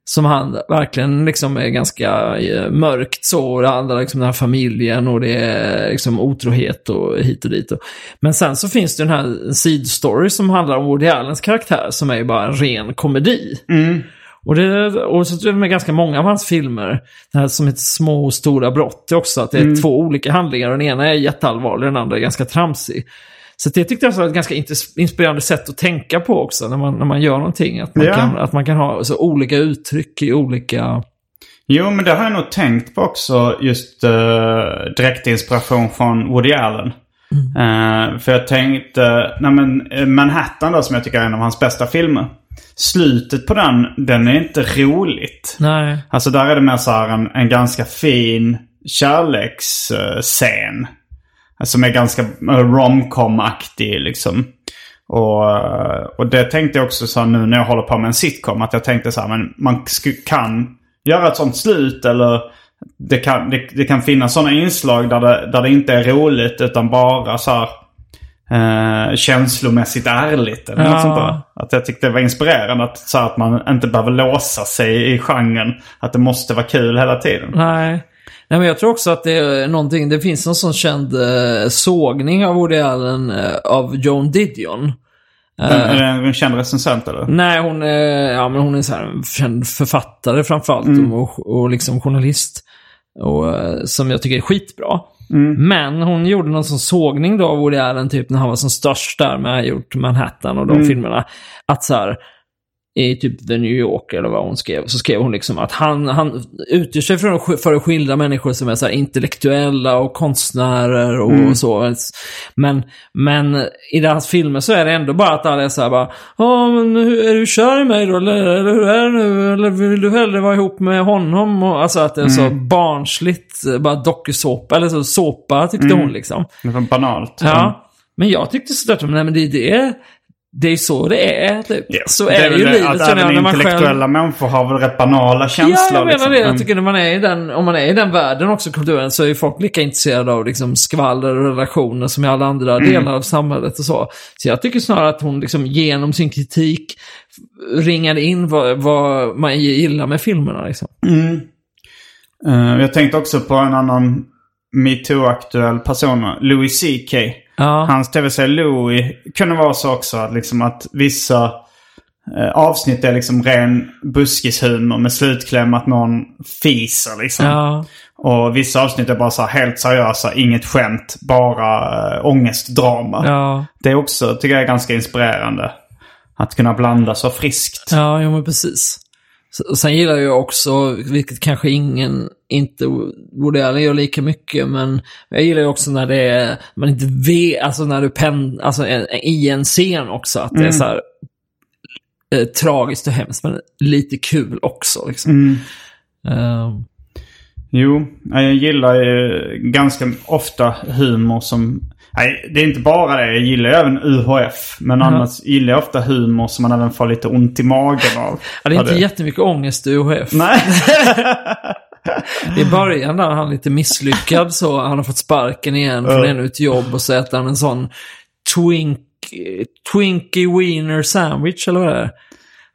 [0.05, 3.53] Som han verkligen liksom är ganska eh, mörkt så.
[3.55, 7.45] Och det handlar liksom om den här familjen och det är liksom otrohet och hit
[7.45, 7.73] och dit.
[7.73, 7.79] Och.
[8.21, 12.11] Men sen så finns det den här sidstory som handlar om Woody Allens karaktär som
[12.11, 13.55] är ju bara en ren komedi.
[14.49, 17.01] Och, det, och så är det med ganska många av hans filmer,
[17.33, 20.01] det här som heter Små och stora brott, det är också att det är två
[20.01, 20.71] olika handlingar.
[20.71, 23.07] Den ena är jätteallvarlig, den andra är ganska tramsig.
[23.57, 24.55] Så det tyckte jag var ett ganska
[24.97, 27.81] inspirerande sätt att tänka på också när man, när man gör någonting.
[27.81, 28.15] Att man, Ja.
[28.15, 31.03] kan, att man kan ha så olika uttryck i olika...
[31.67, 33.59] Jo, men det har jag nog tänkt på också.
[33.61, 34.11] Just uh,
[34.97, 36.93] direktinspiration från Woody Allen.
[37.57, 41.41] Eh, för jag tänkte, nej men eh, Manhattan då som jag tycker är en av
[41.41, 42.29] hans bästa filmer.
[42.75, 45.57] Slutet på den, den är inte roligt.
[45.61, 45.99] Nej.
[46.11, 50.87] Alltså där är det mer så här en, en ganska fin kärleksscen.
[51.65, 54.47] Som är ganska eh, romcom-aktig liksom.
[55.09, 58.15] Och, eh, och det tänkte jag också så nu när jag håller på med en
[58.15, 58.63] sitcom.
[58.63, 59.85] Att jag tänkte så här, men man
[60.27, 62.41] kan göra ett sånt slut eller
[62.99, 66.61] det kan, det, det kan finnas sådana inslag där det, där det inte är roligt
[66.61, 67.69] utan bara så här
[68.51, 70.69] eh, känslomässigt ärligt.
[70.69, 70.91] Eller Ja.
[70.91, 71.41] något sånt där.
[71.55, 75.19] Att jag tyckte det var inspirerande att, så att man inte behöver låsa sig i
[75.19, 75.73] genren.
[75.99, 77.51] Att det måste vara kul hela tiden.
[77.55, 78.05] Nej.
[78.51, 81.69] Nej, men jag tror också att det är någonting, det finns någon sån känd eh,
[81.69, 84.93] sågning av Woody Allen eh, av Joan Didion.
[85.59, 87.27] är det en känd recensent eller?
[87.27, 91.71] Nej, hon är, ja, men hon är så här en känd författare framförallt och, och
[91.71, 92.65] liksom journalist.
[93.21, 95.01] Och, eh, som jag tycker är skitbra.
[95.57, 98.71] Men hon gjorde någon sån sågning då av Woody Allen typ när han var som
[98.71, 101.25] störst där med gjort Manhattan och de filmerna.
[101.67, 102.17] Att så här,
[102.99, 106.09] i typ The New York eller vad hon skrev, så skrev hon liksom att han,
[106.09, 110.13] han utger sig för, att sk- för att skildra människor som är så intellektuella och
[110.15, 111.95] konstnärer och så.
[112.55, 112.83] Men,
[113.15, 113.57] men
[113.93, 116.69] i deras filmer så är det ändå bara att alla är så här bara Ja,
[116.71, 118.17] men hur, är du kär i mig då?
[118.17, 119.53] Eller, eller hur är det nu?
[119.53, 121.63] Eller vill du hellre vara ihop med honom?
[121.63, 126.45] Och, alltså att det är så barnsligt, bara dokusåpa, eller så såpa tyckte hon liksom.
[126.63, 127.41] Det var banalt.
[127.45, 127.85] Ja.
[128.17, 129.95] Men jag tyckte sådär, nej men det är det.
[130.53, 131.63] Det är så det är.
[131.63, 131.85] Typ.
[131.89, 134.11] Ja, Så det är, väl ju det, livet Att jag även man intellektuella själv...
[134.11, 135.77] människor har väl rätt banala känslor.
[135.93, 136.31] Ja, jag menar liksom.
[136.33, 136.39] det.
[136.39, 136.59] Jag Mm.
[136.59, 139.23] tycker när man är i den, om man är i den världen också, kulturen, så
[139.23, 142.91] är ju folk lika intresserade av liksom skvaller och relationer som i alla andra Mm.
[142.93, 144.09] delar av samhället och så.
[144.37, 146.95] Så jag tycker snarare att hon liksom genom sin kritik
[147.77, 150.67] ringade in vad, vad man gillar med filmerna.
[150.67, 150.89] Liksom.
[152.47, 154.25] Eh, jag tänkte också på en annan
[154.77, 157.15] metoo-aktuell person, Louis CK.
[157.59, 157.85] Ja.
[157.85, 159.05] Hans tv-serie Louis
[159.35, 161.45] kunde vara så också att, liksom att vissa
[162.37, 166.23] eh, avsnitt är liksom ren buskishumor med slutkläm att någon
[166.63, 167.47] fiser liksom.
[167.47, 167.85] Ja.
[168.19, 173.27] Och vissa avsnitt är bara så här helt seriösa, inget skämt, bara äh, ångestdrama.
[173.27, 173.67] Ja.
[173.81, 175.73] Det är också, tycker jag är ganska inspirerande.
[176.37, 177.93] Att kunna blanda så friskt.
[177.93, 178.99] Ja, jo men precis.
[179.77, 182.87] Sen gillar jag också, vilket kanske ingen, inte
[183.33, 187.07] Woody Allen gör lika mycket, men jag gillar ju också när det är, man inte
[187.27, 190.85] vet, alltså när du pen, alltså en- i en scen också, att det är så
[190.85, 191.01] här
[192.35, 195.33] eh, tragiskt och hemskt, men lite kul också liksom.
[196.29, 196.85] Ehm,
[197.71, 201.81] Jo, jag gillar ju ganska ofta humor som...
[202.19, 203.27] Nej, det är inte bara det.
[203.27, 204.77] Jag gillar ju även UHF.
[204.81, 208.41] Men annars gillar jag ofta humor som man även får lite ont i magen av.
[208.65, 210.33] ja, det är inte Ja, jättemycket ångest i UHF.
[210.33, 210.61] Nej.
[212.57, 214.81] I början där han är lite misslyckad så.
[214.81, 217.89] Han har fått sparken igen från ännu ett jobb och så äter han en sån
[218.55, 218.99] twink,
[219.93, 222.11] Twinkie Wiener Sandwich eller vad det är.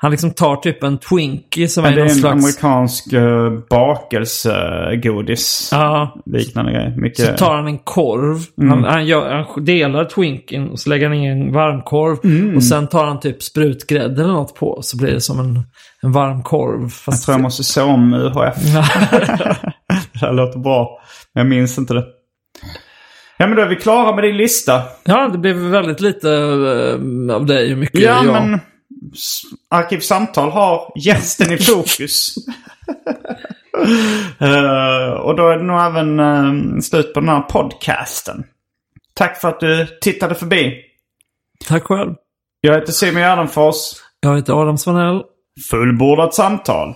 [0.04, 2.44] Han liksom tar typ en Twinkie som Men är det är någon en slags...
[2.44, 5.70] amerikansk uh, bakelsegodis.
[5.72, 6.92] Ja, Liknande grej.
[6.96, 7.38] så Mycket...
[7.38, 8.38] tar han en korv.
[8.62, 8.70] Mm.
[8.70, 12.18] Han, han, gör, han delar Twinkien och så lägger han i en varmkorv.
[12.24, 12.56] Mm.
[12.56, 14.80] Och sen tar han typ sprutgrädde eller något på.
[14.82, 15.60] Så blir det som en,
[16.02, 16.82] en varm korv.
[16.82, 18.56] Jag Fast tror jag måste se om UHF.
[20.14, 21.00] det här låter bra.
[21.34, 22.06] Men jag minns inte det.
[23.38, 24.82] Ja men då är vi klara med din lista.
[25.04, 28.34] Ja, det blev väldigt lite eh, av dig och mycket Ja, jag.
[28.34, 28.60] men
[29.70, 32.36] Arkivsamtal har gästen i fokus.
[34.40, 38.44] Eh, och då är det nog även eh, slut på den här podcasten.
[39.14, 40.82] Tack för att du tittade förbi.
[41.68, 42.14] Tack själv.
[42.62, 43.76] Jag heter Simon Gärdenfors.
[44.20, 45.24] Jag heter Adam Svanell.
[45.70, 46.96] Fullbordat samtal.